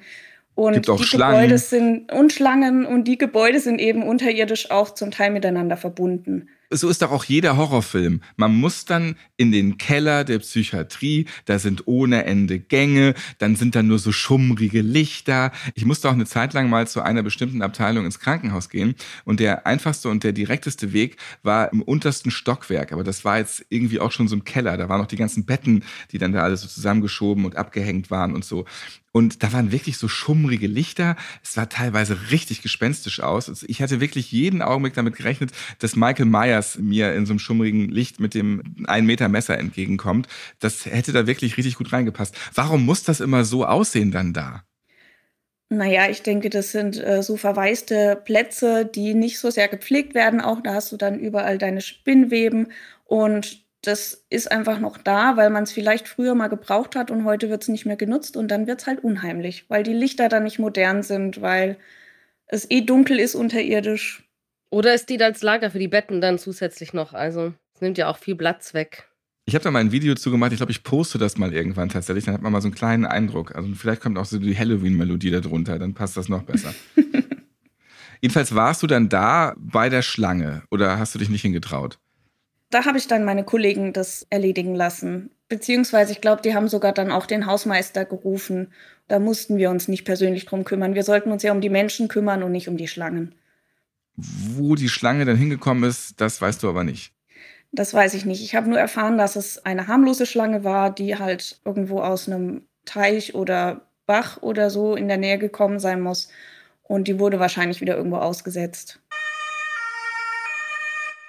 Und 0.55 0.75
Gibt's 0.75 0.89
auch 0.91 0.99
die 0.99 1.05
Schlangen. 1.05 1.37
Gebäude 1.37 1.59
sind 1.59 2.13
und 2.13 2.33
Schlangen 2.33 2.85
und 2.85 3.05
die 3.05 3.17
Gebäude 3.17 3.61
sind 3.61 3.81
eben 3.81 4.03
unterirdisch 4.03 4.71
auch 4.71 4.91
zum 4.91 5.11
Teil 5.11 5.31
miteinander 5.31 5.77
verbunden 5.77 6.49
so 6.71 6.89
ist 6.89 7.03
doch 7.03 7.11
auch 7.11 7.25
jeder 7.25 7.57
Horrorfilm. 7.57 8.21
Man 8.37 8.55
muss 8.55 8.85
dann 8.85 9.17
in 9.37 9.51
den 9.51 9.77
Keller 9.77 10.25
der 10.25 10.39
Psychiatrie, 10.39 11.27
da 11.45 11.59
sind 11.59 11.87
ohne 11.87 12.25
Ende 12.25 12.61
Gänge, 12.61 13.15
dann 13.39 13.57
sind 13.57 13.75
da 13.75 13.83
nur 13.83 13.99
so 13.99 14.13
schummrige 14.13 14.81
Lichter. 14.81 15.51
Ich 15.75 15.85
musste 15.85 16.09
auch 16.09 16.13
eine 16.15 16.27
Zeit 16.27 16.53
lang 16.55 16.71
mal 16.71 16.87
zu 16.87 17.03
einer 17.03 17.23
bestimmten 17.23 17.63
Abteilung 17.63 18.05
ins 18.05 18.21
Krankenhaus 18.21 18.69
gehen 18.69 18.95
und 19.25 19.41
der 19.41 19.67
einfachste 19.67 20.09
und 20.09 20.23
der 20.23 20.33
direkteste 20.33 20.93
Weg 20.93 21.17
war 21.43 21.73
im 21.73 21.83
untersten 21.83 22.31
Stockwerk, 22.31 22.93
aber 22.93 23.03
das 23.03 23.25
war 23.25 23.39
jetzt 23.39 23.67
irgendwie 23.69 23.99
auch 23.99 24.13
schon 24.13 24.29
so 24.29 24.37
im 24.37 24.45
Keller. 24.45 24.77
Da 24.77 24.89
waren 24.89 25.01
noch 25.01 25.09
die 25.09 25.17
ganzen 25.17 25.45
Betten, 25.45 25.85
die 26.13 26.19
dann 26.19 26.33
da 26.33 26.43
alle 26.43 26.57
so 26.57 26.69
zusammengeschoben 26.69 27.45
und 27.45 27.57
abgehängt 27.57 28.11
waren 28.11 28.35
und 28.35 28.45
so. 28.45 28.65
Und 29.13 29.43
da 29.43 29.53
waren 29.53 29.73
wirklich 29.73 29.97
so 29.99 30.07
schummrige 30.07 30.69
Lichter. 30.69 31.17
Es 31.43 31.55
sah 31.55 31.67
teilweise 31.67 32.31
richtig 32.31 32.63
gespenstisch 32.63 33.21
aus. 33.21 33.49
Also 33.49 33.67
ich 33.69 33.83
hatte 33.83 34.01
wirklich 34.01 34.31
jeden 34.31 34.63
Augenblick 34.63 34.95
damit 34.95 35.17
gerechnet, 35.17 35.51
dass 35.81 35.97
Michael 35.97 36.27
Myers 36.27 36.79
mir 36.79 37.15
in 37.15 37.27
so 37.27 37.33
einem 37.33 37.41
schummrigen 37.41 37.89
Licht 37.89 38.21
mit 38.21 38.35
dem 38.35 38.63
1 38.87 39.07
Meter 39.07 39.29
Messer 39.29 39.59
entgegenkommt. 39.59 40.29
Das 40.61 40.87
hätte 40.87 41.13
da 41.13 41.27
wirklich 41.27 41.57
richtig 41.57 41.75
gut 41.77 41.93
reingepasst. 41.93 42.37
Warum 42.55 42.85
muss 42.85 43.03
das 43.03 43.21
immer 43.21 43.45
so 43.45 43.67
aussehen 43.67 44.13
dann 44.13 44.33
da? 44.33 44.65
Naja, 45.73 46.11
ich 46.11 46.23
denke, 46.23 46.51
das 46.51 46.73
sind 46.73 46.99
äh, 47.03 47.23
so 47.23 47.37
verwaiste 47.37 48.21
Plätze, 48.25 48.85
die 48.85 49.15
nicht 49.15 49.39
so 49.39 49.51
sehr 49.51 49.69
gepflegt 49.69 50.15
werden. 50.15 50.41
Auch 50.41 50.61
da 50.61 50.75
hast 50.75 50.91
du 50.91 50.97
dann 50.97 51.19
überall 51.19 51.59
deine 51.59 51.81
Spinnweben 51.81 52.73
und 53.05 53.65
das 53.83 54.25
ist 54.29 54.51
einfach 54.51 54.79
noch 54.79 54.99
da, 54.99 55.37
weil 55.37 55.51
man 55.51 55.63
es 55.63 55.73
vielleicht 55.73 56.07
früher 56.07 56.35
mal 56.35 56.49
gebraucht 56.49 56.97
hat 56.97 57.11
und 57.11 57.25
heute 57.25 57.49
wird 57.49 57.63
es 57.63 57.69
nicht 57.69 57.87
mehr 57.87 57.97
genutzt 57.97 58.37
und 58.37 58.49
dann 58.49 58.67
wird 58.67 58.81
es 58.81 58.87
halt 58.87 59.03
unheimlich, 59.03 59.65
weil 59.69 59.83
die 59.83 59.95
Lichter 59.95 60.29
dann 60.29 60.45
nicht 60.45 60.59
modern 60.59 61.03
sind, 61.03 61.41
weil 61.41 61.79
es 62.47 62.71
eh 62.71 62.83
dunkel 62.83 63.19
ist 63.19 63.35
unterirdisch. 63.35 64.25
Oder 64.71 64.95
es 64.95 65.07
dient 65.07 65.23
als 65.23 65.43
Lager 65.43 65.71
für 65.71 65.79
die 65.79 65.89
Betten 65.89 66.21
dann 66.21 66.39
zusätzlich 66.39 66.93
noch. 66.93 67.13
Also 67.13 67.55
es 67.75 67.81
nimmt 67.81 67.99
ja 67.99 68.09
auch 68.09 68.19
viel 68.19 68.37
Platz 68.37 68.75
weg. 68.75 69.09
Ich 69.47 69.55
habe 69.55 69.65
da 69.65 69.71
mal 69.71 69.81
ein 69.81 69.91
Video 69.91 70.15
zu 70.15 70.31
gemacht. 70.31 70.53
Ich 70.53 70.59
glaube, 70.59 70.71
ich 70.71 70.85
poste 70.85 71.19
das 71.19 71.39
mal 71.39 71.53
irgendwann 71.53 71.89
tatsächlich. 71.89 72.25
Dann 72.25 72.35
hat 72.35 72.43
man 72.43 72.53
mal 72.53 72.61
so 72.61 72.69
einen 72.69 72.75
kleinen 72.75 73.05
Eindruck. 73.05 73.57
Also 73.57 73.69
vielleicht 73.75 74.01
kommt 74.01 74.17
auch 74.17 74.27
so 74.27 74.39
die 74.39 74.57
Halloween-Melodie 74.57 75.31
darunter. 75.33 75.79
Dann 75.79 75.95
passt 75.95 76.17
das 76.17 76.29
noch 76.29 76.43
besser. 76.43 76.73
Jedenfalls 78.21 78.55
warst 78.55 78.83
du 78.83 78.87
dann 78.87 79.09
da 79.09 79.55
bei 79.59 79.89
der 79.89 80.03
Schlange 80.03 80.63
oder 80.71 80.99
hast 80.99 81.15
du 81.15 81.19
dich 81.19 81.31
nicht 81.31 81.43
hingetraut? 81.43 81.99
Da 82.71 82.85
habe 82.85 82.99
ich 82.99 83.09
dann 83.09 83.25
meine 83.25 83.45
Kollegen 83.45 83.93
das 83.93 84.27
erledigen 84.31 84.77
lassen. 84.77 85.31
Beziehungsweise, 85.49 86.13
ich 86.13 86.21
glaube, 86.21 86.43
die 86.43 86.55
haben 86.55 86.69
sogar 86.69 86.93
dann 86.93 87.11
auch 87.11 87.27
den 87.27 87.47
Hausmeister 87.47 88.05
gerufen. 88.05 88.73
Da 89.09 89.19
mussten 89.19 89.59
wir 89.59 89.71
uns 89.71 89.89
nicht 89.89 90.05
persönlich 90.05 90.47
drum 90.47 90.65
kümmern. 90.65 90.95
Wir 90.95 91.03
sollten 91.03 91.33
uns 91.33 91.43
ja 91.43 91.51
um 91.51 91.61
die 91.61 91.69
Menschen 91.69 92.07
kümmern 92.07 92.45
und 92.45 92.53
nicht 92.53 92.69
um 92.69 92.77
die 92.77 92.87
Schlangen. 92.87 93.35
Wo 94.15 94.77
die 94.77 94.89
Schlange 94.89 95.25
dann 95.25 95.37
hingekommen 95.37 95.83
ist, 95.89 96.21
das 96.21 96.41
weißt 96.41 96.63
du 96.63 96.69
aber 96.69 96.85
nicht. 96.85 97.13
Das 97.73 97.93
weiß 97.93 98.15
ich 98.15 98.25
nicht. 98.25 98.43
Ich 98.43 98.55
habe 98.55 98.69
nur 98.69 98.79
erfahren, 98.79 99.19
dass 99.19 99.35
es 99.35 99.65
eine 99.65 99.89
harmlose 99.89 100.27
Schlange 100.27 100.63
war, 100.63 100.95
die 100.95 101.17
halt 101.17 101.61
irgendwo 101.65 102.01
aus 102.01 102.29
einem 102.29 102.63
Teich 102.85 103.35
oder 103.35 103.89
Bach 104.07 104.43
oder 104.43 104.71
so 104.71 104.95
in 104.95 105.09
der 105.09 105.19
Nähe 105.19 105.39
gekommen 105.39 105.81
sein 105.81 106.01
muss. 106.01 106.29
Und 106.83 107.09
die 107.09 107.19
wurde 107.19 107.41
wahrscheinlich 107.41 107.81
wieder 107.81 107.97
irgendwo 107.97 108.17
ausgesetzt. 108.17 109.01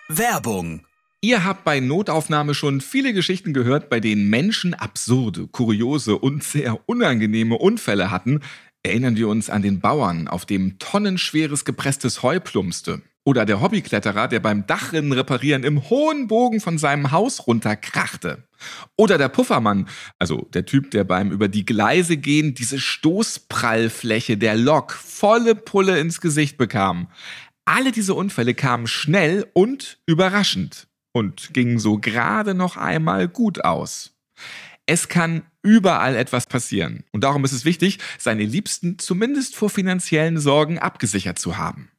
Werbung 0.08 0.86
Ihr 1.24 1.44
habt 1.44 1.64
bei 1.64 1.80
Notaufnahme 1.80 2.56
schon 2.56 2.82
viele 2.82 3.14
Geschichten 3.14 3.54
gehört, 3.54 3.92
bei 3.92 4.00
denen 4.00 4.28
Menschen 4.32 4.74
absurde, 4.74 5.46
kuriose 5.46 6.18
und 6.18 6.44
sehr 6.44 6.80
unangenehme 6.90 7.60
Unfälle 7.60 8.10
hatten. 8.10 8.40
Erinnern 8.82 9.16
wir 9.16 9.28
uns 9.28 9.52
an 9.52 9.62
den 9.62 9.82
Bauern, 9.82 10.28
auf 10.28 10.48
dem 10.48 10.80
tonnenschweres 10.80 11.64
gepresstes 11.64 12.24
Heu 12.24 12.40
plumpste. 12.40 13.04
Oder 13.24 13.46
der 13.46 13.62
Hobbykletterer, 13.62 14.30
der 14.30 14.40
beim 14.40 14.66
Dachrinnen 14.66 15.12
reparieren 15.12 15.64
im 15.64 15.92
hohen 15.92 16.28
Bogen 16.28 16.60
von 16.60 16.80
seinem 16.80 17.12
Haus 17.12 17.46
runterkrachte. 17.46 18.48
Oder 18.98 19.20
der 19.20 19.30
Puffermann, 19.30 19.88
also 20.18 20.48
der 20.56 20.66
Typ, 20.66 20.90
der 20.90 21.04
beim 21.04 21.32
über 21.32 21.50
die 21.50 21.66
Gleise 21.66 22.18
gehen 22.18 22.56
diese 22.56 22.80
Stoßprallfläche 22.80 24.38
der 24.38 24.56
Lok 24.56 24.94
volle 24.94 25.54
Pulle 25.54 26.00
ins 26.00 26.20
Gesicht 26.20 26.58
bekam. 26.58 27.10
Alle 27.64 27.92
diese 27.92 28.16
Unfälle 28.16 28.56
kamen 28.56 28.88
schnell 28.88 29.46
und 29.54 30.00
überraschend 30.08 30.88
und 31.14 31.54
ging 31.54 31.80
so 31.80 31.98
gerade 31.98 32.54
noch 32.54 32.78
einmal 32.78 33.28
gut 33.28 33.64
aus. 33.64 34.14
Es 34.86 35.08
kann 35.08 35.44
überall 35.62 36.16
etwas 36.16 36.48
passieren 36.48 37.04
und 37.12 37.24
darum 37.24 37.46
ist 37.46 37.52
es 37.52 37.66
wichtig, 37.66 38.00
seine 38.18 38.44
Liebsten 38.44 39.00
zumindest 39.00 39.56
vor 39.56 39.70
finanziellen 39.70 40.40
Sorgen 40.40 40.80
abgesichert 40.80 41.40
zu 41.40 41.58
haben. 41.58 41.90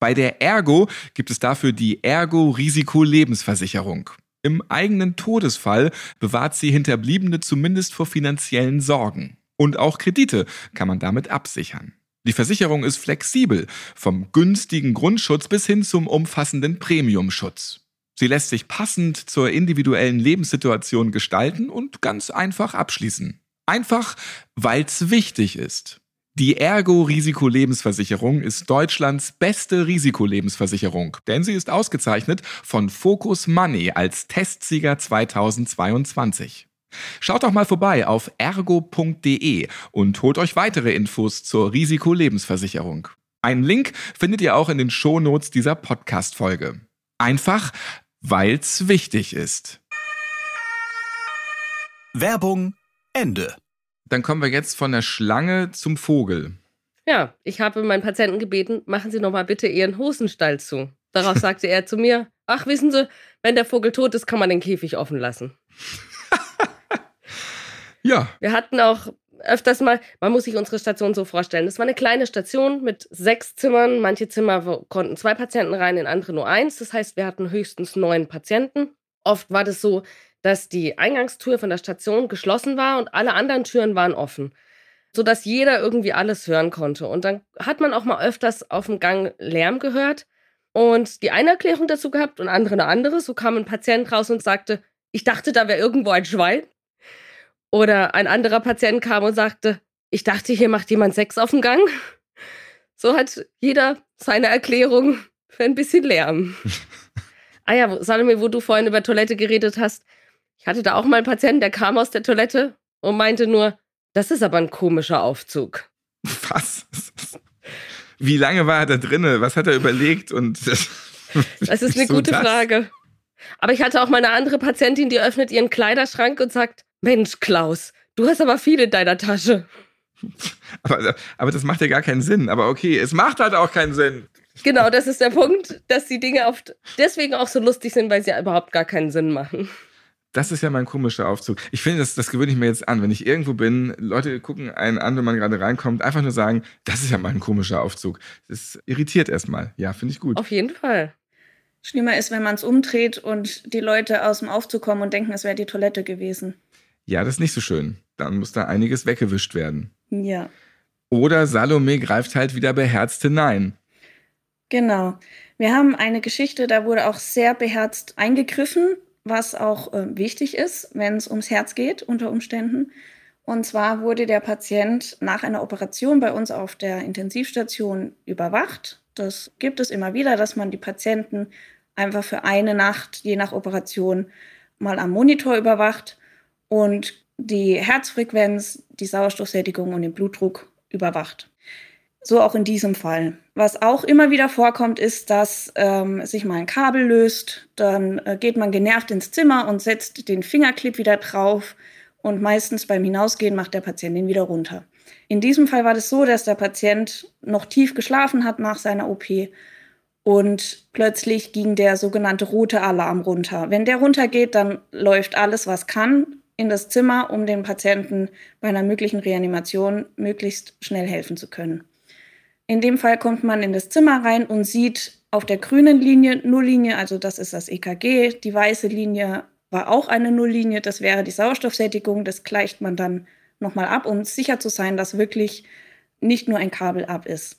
Bei 0.00 0.14
der 0.14 0.40
Ergo 0.40 0.88
gibt 1.14 1.30
es 1.30 1.38
dafür 1.38 1.72
die 1.72 2.02
Ergo 2.02 2.50
Risiko 2.50 3.04
Lebensversicherung. 3.04 4.10
Im 4.42 4.62
eigenen 4.70 5.16
Todesfall 5.16 5.90
bewahrt 6.18 6.54
sie 6.54 6.70
Hinterbliebene 6.70 7.40
zumindest 7.40 7.92
vor 7.92 8.06
finanziellen 8.06 8.80
Sorgen. 8.80 9.36
Und 9.58 9.78
auch 9.78 9.98
Kredite 9.98 10.46
kann 10.74 10.88
man 10.88 10.98
damit 10.98 11.28
absichern. 11.28 11.92
Die 12.26 12.32
Versicherung 12.32 12.82
ist 12.82 12.96
flexibel, 12.96 13.66
vom 13.94 14.32
günstigen 14.32 14.94
Grundschutz 14.94 15.48
bis 15.48 15.66
hin 15.66 15.82
zum 15.82 16.06
umfassenden 16.06 16.78
Premiumschutz. 16.78 17.80
Sie 18.20 18.26
lässt 18.26 18.50
sich 18.50 18.68
passend 18.68 19.16
zur 19.16 19.48
individuellen 19.48 20.18
Lebenssituation 20.18 21.10
gestalten 21.10 21.70
und 21.70 22.02
ganz 22.02 22.28
einfach 22.28 22.74
abschließen. 22.74 23.40
Einfach, 23.64 24.14
weil 24.56 24.84
es 24.84 25.08
wichtig 25.08 25.56
ist. 25.56 26.02
Die 26.34 26.58
Ergo 26.58 27.00
Risikolebensversicherung 27.00 28.42
ist 28.42 28.68
Deutschlands 28.68 29.32
beste 29.32 29.86
Risikolebensversicherung, 29.86 31.16
denn 31.28 31.44
sie 31.44 31.54
ist 31.54 31.70
ausgezeichnet 31.70 32.42
von 32.44 32.90
Focus 32.90 33.46
Money 33.46 33.92
als 33.92 34.26
Testsieger 34.26 34.98
2022. 34.98 36.68
Schaut 37.20 37.42
doch 37.42 37.52
mal 37.52 37.64
vorbei 37.64 38.06
auf 38.06 38.30
ergo.de 38.36 39.66
und 39.92 40.20
holt 40.20 40.36
euch 40.36 40.56
weitere 40.56 40.92
Infos 40.92 41.42
zur 41.42 41.72
Risikolebensversicherung. 41.72 43.08
Einen 43.40 43.64
Link 43.64 43.92
findet 44.18 44.42
ihr 44.42 44.56
auch 44.56 44.68
in 44.68 44.76
den 44.76 44.90
Shownotes 44.90 45.50
dieser 45.50 45.74
Podcast-Folge. 45.74 46.82
Einfach, 47.16 47.72
weil's 48.20 48.88
wichtig 48.88 49.34
ist. 49.34 49.80
Werbung 52.12 52.74
Ende. 53.12 53.56
Dann 54.08 54.22
kommen 54.22 54.42
wir 54.42 54.48
jetzt 54.48 54.76
von 54.76 54.92
der 54.92 55.02
Schlange 55.02 55.70
zum 55.70 55.96
Vogel. 55.96 56.54
Ja, 57.06 57.34
ich 57.44 57.60
habe 57.60 57.82
meinen 57.82 58.02
Patienten 58.02 58.38
gebeten, 58.38 58.82
machen 58.86 59.10
Sie 59.10 59.20
noch 59.20 59.30
mal 59.30 59.44
bitte 59.44 59.66
Ihren 59.66 59.98
Hosenstall 59.98 60.60
zu. 60.60 60.90
Darauf 61.12 61.36
sagte 61.38 61.68
er 61.68 61.86
zu 61.86 61.96
mir, 61.96 62.28
ach 62.46 62.66
wissen 62.66 62.90
Sie, 62.90 63.08
wenn 63.42 63.54
der 63.54 63.64
Vogel 63.64 63.92
tot 63.92 64.14
ist, 64.14 64.26
kann 64.26 64.38
man 64.38 64.50
den 64.50 64.60
Käfig 64.60 64.96
offen 64.96 65.18
lassen. 65.18 65.56
ja. 68.02 68.28
Wir 68.40 68.52
hatten 68.52 68.80
auch 68.80 69.12
öfters 69.44 69.80
mal, 69.80 70.00
man 70.20 70.32
muss 70.32 70.44
sich 70.44 70.56
unsere 70.56 70.78
Station 70.78 71.14
so 71.14 71.24
vorstellen. 71.24 71.66
Das 71.66 71.78
war 71.78 71.84
eine 71.84 71.94
kleine 71.94 72.26
Station 72.26 72.82
mit 72.82 73.06
sechs 73.10 73.56
Zimmern. 73.56 74.00
Manche 74.00 74.28
Zimmer 74.28 74.84
konnten 74.88 75.16
zwei 75.16 75.34
Patienten 75.34 75.74
rein, 75.74 75.96
in 75.96 76.06
andere 76.06 76.32
nur 76.32 76.46
eins. 76.46 76.78
Das 76.78 76.92
heißt, 76.92 77.16
wir 77.16 77.26
hatten 77.26 77.50
höchstens 77.50 77.96
neun 77.96 78.26
Patienten. 78.26 78.90
Oft 79.24 79.50
war 79.50 79.64
das 79.64 79.80
so, 79.80 80.02
dass 80.42 80.68
die 80.68 80.98
Eingangstür 80.98 81.58
von 81.58 81.70
der 81.70 81.78
Station 81.78 82.28
geschlossen 82.28 82.76
war 82.76 82.98
und 82.98 83.12
alle 83.14 83.34
anderen 83.34 83.64
Türen 83.64 83.94
waren 83.94 84.14
offen, 84.14 84.54
sodass 85.14 85.44
jeder 85.44 85.80
irgendwie 85.80 86.12
alles 86.12 86.46
hören 86.46 86.70
konnte. 86.70 87.06
Und 87.06 87.24
dann 87.24 87.42
hat 87.58 87.80
man 87.80 87.92
auch 87.92 88.04
mal 88.04 88.24
öfters 88.24 88.70
auf 88.70 88.86
dem 88.86 89.00
Gang 89.00 89.34
Lärm 89.38 89.78
gehört 89.78 90.26
und 90.72 91.22
die 91.22 91.30
eine 91.30 91.50
Erklärung 91.50 91.88
dazu 91.88 92.10
gehabt 92.10 92.40
und 92.40 92.48
andere 92.48 92.74
eine 92.74 92.86
andere. 92.86 93.20
So 93.20 93.34
kam 93.34 93.56
ein 93.56 93.64
Patient 93.64 94.10
raus 94.10 94.30
und 94.30 94.42
sagte, 94.42 94.82
ich 95.12 95.24
dachte, 95.24 95.52
da 95.52 95.68
wäre 95.68 95.78
irgendwo 95.78 96.10
ein 96.10 96.24
Schwein. 96.24 96.62
Oder 97.70 98.14
ein 98.14 98.26
anderer 98.26 98.60
Patient 98.60 99.00
kam 99.00 99.24
und 99.24 99.34
sagte, 99.34 99.80
ich 100.10 100.24
dachte, 100.24 100.52
hier 100.52 100.68
macht 100.68 100.90
jemand 100.90 101.14
Sex 101.14 101.38
auf 101.38 101.50
dem 101.50 101.60
Gang. 101.60 101.80
So 102.96 103.16
hat 103.16 103.46
jeder 103.60 103.98
seine 104.16 104.48
Erklärung 104.48 105.18
für 105.48 105.64
ein 105.64 105.74
bisschen 105.74 106.04
Lärm. 106.04 106.56
ah 107.64 107.74
ja, 107.74 108.02
Salome, 108.02 108.40
wo 108.40 108.48
du 108.48 108.60
vorhin 108.60 108.86
über 108.86 109.02
Toilette 109.02 109.36
geredet 109.36 109.78
hast. 109.78 110.04
Ich 110.58 110.66
hatte 110.66 110.82
da 110.82 110.94
auch 110.94 111.04
mal 111.04 111.18
einen 111.18 111.26
Patienten, 111.26 111.60
der 111.60 111.70
kam 111.70 111.96
aus 111.96 112.10
der 112.10 112.22
Toilette 112.22 112.76
und 113.00 113.16
meinte 113.16 113.46
nur, 113.46 113.78
das 114.12 114.30
ist 114.30 114.42
aber 114.42 114.58
ein 114.58 114.70
komischer 114.70 115.22
Aufzug. 115.22 115.88
Was? 116.48 116.86
Wie 118.18 118.36
lange 118.36 118.66
war 118.66 118.80
er 118.80 118.86
da 118.86 118.96
drinne? 118.98 119.40
Was 119.40 119.56
hat 119.56 119.66
er 119.66 119.74
überlegt? 119.74 120.32
Und 120.32 120.66
das, 120.66 120.88
das 121.60 121.82
ist 121.82 121.96
eine 121.96 122.06
so 122.06 122.14
gute 122.14 122.32
das? 122.32 122.40
Frage. 122.40 122.90
Aber 123.58 123.72
ich 123.72 123.82
hatte 123.82 124.02
auch 124.02 124.08
mal 124.08 124.18
eine 124.18 124.32
andere 124.32 124.58
Patientin, 124.58 125.08
die 125.08 125.20
öffnet 125.20 125.50
ihren 125.50 125.70
Kleiderschrank 125.70 126.40
und 126.40 126.52
sagt, 126.52 126.84
Mensch, 127.00 127.40
Klaus, 127.40 127.92
du 128.14 128.26
hast 128.26 128.40
aber 128.40 128.58
viel 128.58 128.80
in 128.80 128.90
deiner 128.90 129.16
Tasche. 129.16 129.66
Aber, 130.82 131.14
aber 131.38 131.50
das 131.50 131.64
macht 131.64 131.80
ja 131.80 131.86
gar 131.86 132.02
keinen 132.02 132.20
Sinn. 132.20 132.50
Aber 132.50 132.68
okay, 132.68 132.98
es 132.98 133.12
macht 133.12 133.40
halt 133.40 133.54
auch 133.54 133.72
keinen 133.72 133.94
Sinn. 133.94 134.28
Genau, 134.62 134.90
das 134.90 135.06
ist 135.06 135.20
der 135.20 135.30
Punkt, 135.30 135.80
dass 135.88 136.06
die 136.06 136.20
Dinge 136.20 136.46
oft 136.46 136.76
deswegen 136.98 137.34
auch 137.34 137.48
so 137.48 137.58
lustig 137.58 137.94
sind, 137.94 138.10
weil 138.10 138.22
sie 138.22 138.32
überhaupt 138.38 138.70
gar 138.72 138.84
keinen 138.84 139.10
Sinn 139.10 139.32
machen. 139.32 139.70
Das 140.32 140.52
ist 140.52 140.62
ja 140.62 140.70
mein 140.70 140.84
komischer 140.84 141.28
Aufzug. 141.28 141.58
Ich 141.72 141.82
finde, 141.82 141.98
das, 141.98 142.14
das 142.14 142.30
gewöhne 142.30 142.52
ich 142.52 142.58
mir 142.58 142.66
jetzt 142.66 142.86
an. 142.86 143.02
Wenn 143.02 143.10
ich 143.10 143.26
irgendwo 143.26 143.54
bin, 143.54 143.94
Leute 143.98 144.38
gucken 144.40 144.70
einen 144.70 144.98
an, 144.98 145.16
wenn 145.16 145.24
man 145.24 145.36
gerade 145.36 145.58
reinkommt, 145.58 146.02
einfach 146.02 146.22
nur 146.22 146.30
sagen, 146.30 146.62
das 146.84 147.02
ist 147.02 147.10
ja 147.10 147.18
mein 147.18 147.40
komischer 147.40 147.82
Aufzug. 147.82 148.20
Das 148.46 148.78
irritiert 148.86 149.28
erstmal. 149.28 149.72
Ja, 149.76 149.92
finde 149.92 150.12
ich 150.12 150.20
gut. 150.20 150.36
Auf 150.36 150.50
jeden 150.50 150.70
Fall. 150.70 151.14
Schlimmer 151.82 152.16
ist, 152.16 152.30
wenn 152.30 152.42
man 152.42 152.54
es 152.54 152.62
umdreht 152.62 153.18
und 153.18 153.72
die 153.72 153.80
Leute 153.80 154.26
aus 154.26 154.40
dem 154.40 154.50
Aufzug 154.50 154.82
kommen 154.82 155.02
und 155.02 155.12
denken, 155.12 155.32
es 155.32 155.44
wäre 155.44 155.54
die 155.54 155.66
Toilette 155.66 156.04
gewesen. 156.04 156.54
Ja, 157.10 157.24
das 157.24 157.34
ist 157.34 157.40
nicht 157.40 157.52
so 157.52 157.60
schön. 157.60 157.96
Dann 158.16 158.38
muss 158.38 158.52
da 158.52 158.66
einiges 158.66 159.04
weggewischt 159.04 159.56
werden. 159.56 159.90
Ja. 160.10 160.48
Oder 161.10 161.48
Salome 161.48 161.98
greift 161.98 162.36
halt 162.36 162.54
wieder 162.54 162.72
beherzt 162.72 163.22
hinein. 163.22 163.76
Genau. 164.68 165.18
Wir 165.58 165.74
haben 165.74 165.96
eine 165.96 166.20
Geschichte, 166.20 166.68
da 166.68 166.84
wurde 166.84 167.08
auch 167.08 167.16
sehr 167.16 167.54
beherzt 167.54 168.14
eingegriffen, 168.16 168.96
was 169.24 169.56
auch 169.56 169.92
äh, 169.92 170.16
wichtig 170.16 170.56
ist, 170.56 170.90
wenn 170.94 171.16
es 171.16 171.26
ums 171.26 171.50
Herz 171.50 171.74
geht 171.74 172.04
unter 172.04 172.30
Umständen. 172.30 172.92
Und 173.42 173.66
zwar 173.66 174.02
wurde 174.02 174.26
der 174.26 174.38
Patient 174.38 175.16
nach 175.18 175.42
einer 175.42 175.64
Operation 175.64 176.20
bei 176.20 176.30
uns 176.30 176.52
auf 176.52 176.76
der 176.76 177.00
Intensivstation 177.00 178.14
überwacht. 178.24 179.02
Das 179.16 179.50
gibt 179.58 179.80
es 179.80 179.90
immer 179.90 180.14
wieder, 180.14 180.36
dass 180.36 180.54
man 180.54 180.70
die 180.70 180.76
Patienten 180.76 181.48
einfach 181.96 182.22
für 182.22 182.44
eine 182.44 182.74
Nacht, 182.74 183.16
je 183.24 183.34
nach 183.34 183.50
Operation, 183.50 184.26
mal 184.78 185.00
am 185.00 185.10
Monitor 185.10 185.56
überwacht 185.56 186.16
und 186.70 187.12
die 187.36 187.74
Herzfrequenz, 187.74 188.82
die 188.88 189.06
Sauerstoffsättigung 189.06 189.92
und 189.92 190.00
den 190.00 190.14
Blutdruck 190.14 190.70
überwacht. 190.88 191.50
So 192.22 192.40
auch 192.40 192.54
in 192.54 192.64
diesem 192.64 192.94
Fall. 192.94 193.38
Was 193.54 193.80
auch 193.80 194.04
immer 194.04 194.30
wieder 194.30 194.48
vorkommt, 194.48 194.98
ist, 194.98 195.30
dass 195.30 195.72
ähm, 195.74 196.24
sich 196.26 196.44
mal 196.44 196.56
ein 196.56 196.66
Kabel 196.66 197.02
löst. 197.02 197.68
Dann 197.76 198.18
äh, 198.24 198.36
geht 198.38 198.56
man 198.56 198.72
genervt 198.72 199.10
ins 199.10 199.30
Zimmer 199.30 199.68
und 199.68 199.80
setzt 199.80 200.28
den 200.28 200.42
Fingerclip 200.42 200.98
wieder 200.98 201.16
drauf. 201.16 201.76
Und 202.22 202.42
meistens 202.42 202.86
beim 202.86 203.02
Hinausgehen 203.02 203.56
macht 203.56 203.72
der 203.72 203.80
Patient 203.80 204.16
den 204.16 204.28
wieder 204.28 204.42
runter. 204.42 204.84
In 205.28 205.40
diesem 205.40 205.66
Fall 205.66 205.84
war 205.84 205.94
das 205.94 206.10
so, 206.10 206.26
dass 206.26 206.44
der 206.44 206.56
Patient 206.56 207.32
noch 207.40 207.64
tief 207.64 207.94
geschlafen 207.94 208.44
hat 208.44 208.58
nach 208.58 208.78
seiner 208.78 209.08
OP 209.08 209.24
und 210.22 210.86
plötzlich 210.92 211.52
ging 211.52 211.74
der 211.74 211.96
sogenannte 211.96 212.44
rote 212.44 212.82
Alarm 212.82 213.22
runter. 213.22 213.70
Wenn 213.70 213.86
der 213.86 213.96
runtergeht, 213.96 214.54
dann 214.54 214.78
läuft 214.92 215.36
alles, 215.36 215.66
was 215.66 215.86
kann, 215.86 216.40
in 216.60 216.68
das 216.68 216.90
Zimmer, 216.90 217.30
um 217.30 217.46
dem 217.46 217.62
Patienten 217.62 218.28
bei 218.60 218.68
einer 218.68 218.82
möglichen 218.82 219.18
Reanimation 219.18 220.04
möglichst 220.16 220.74
schnell 220.82 221.06
helfen 221.06 221.38
zu 221.38 221.48
können. 221.48 221.84
In 222.66 222.82
dem 222.82 222.98
Fall 222.98 223.18
kommt 223.18 223.42
man 223.42 223.62
in 223.62 223.72
das 223.72 223.88
Zimmer 223.88 224.22
rein 224.22 224.44
und 224.44 224.64
sieht 224.64 225.18
auf 225.30 225.46
der 225.46 225.56
grünen 225.56 226.02
Linie 226.02 226.46
Nulllinie, 226.46 226.98
also 226.98 227.16
das 227.16 227.38
ist 227.38 227.54
das 227.54 227.70
EKG, 227.70 228.40
die 228.44 228.52
weiße 228.52 228.88
Linie 228.88 229.44
war 229.70 229.88
auch 229.88 230.08
eine 230.08 230.30
Nulllinie, 230.32 230.82
das 230.82 231.00
wäre 231.00 231.24
die 231.24 231.30
Sauerstoffsättigung, 231.30 232.26
das 232.26 232.44
gleicht 232.44 232.82
man 232.82 232.94
dann 232.94 233.26
nochmal 233.58 233.86
ab, 233.86 234.04
um 234.04 234.24
sicher 234.24 234.60
zu 234.60 234.68
sein, 234.68 234.98
dass 234.98 235.16
wirklich 235.16 235.64
nicht 236.20 236.46
nur 236.46 236.58
ein 236.58 236.70
Kabel 236.70 237.06
ab 237.06 237.24
ist. 237.24 237.56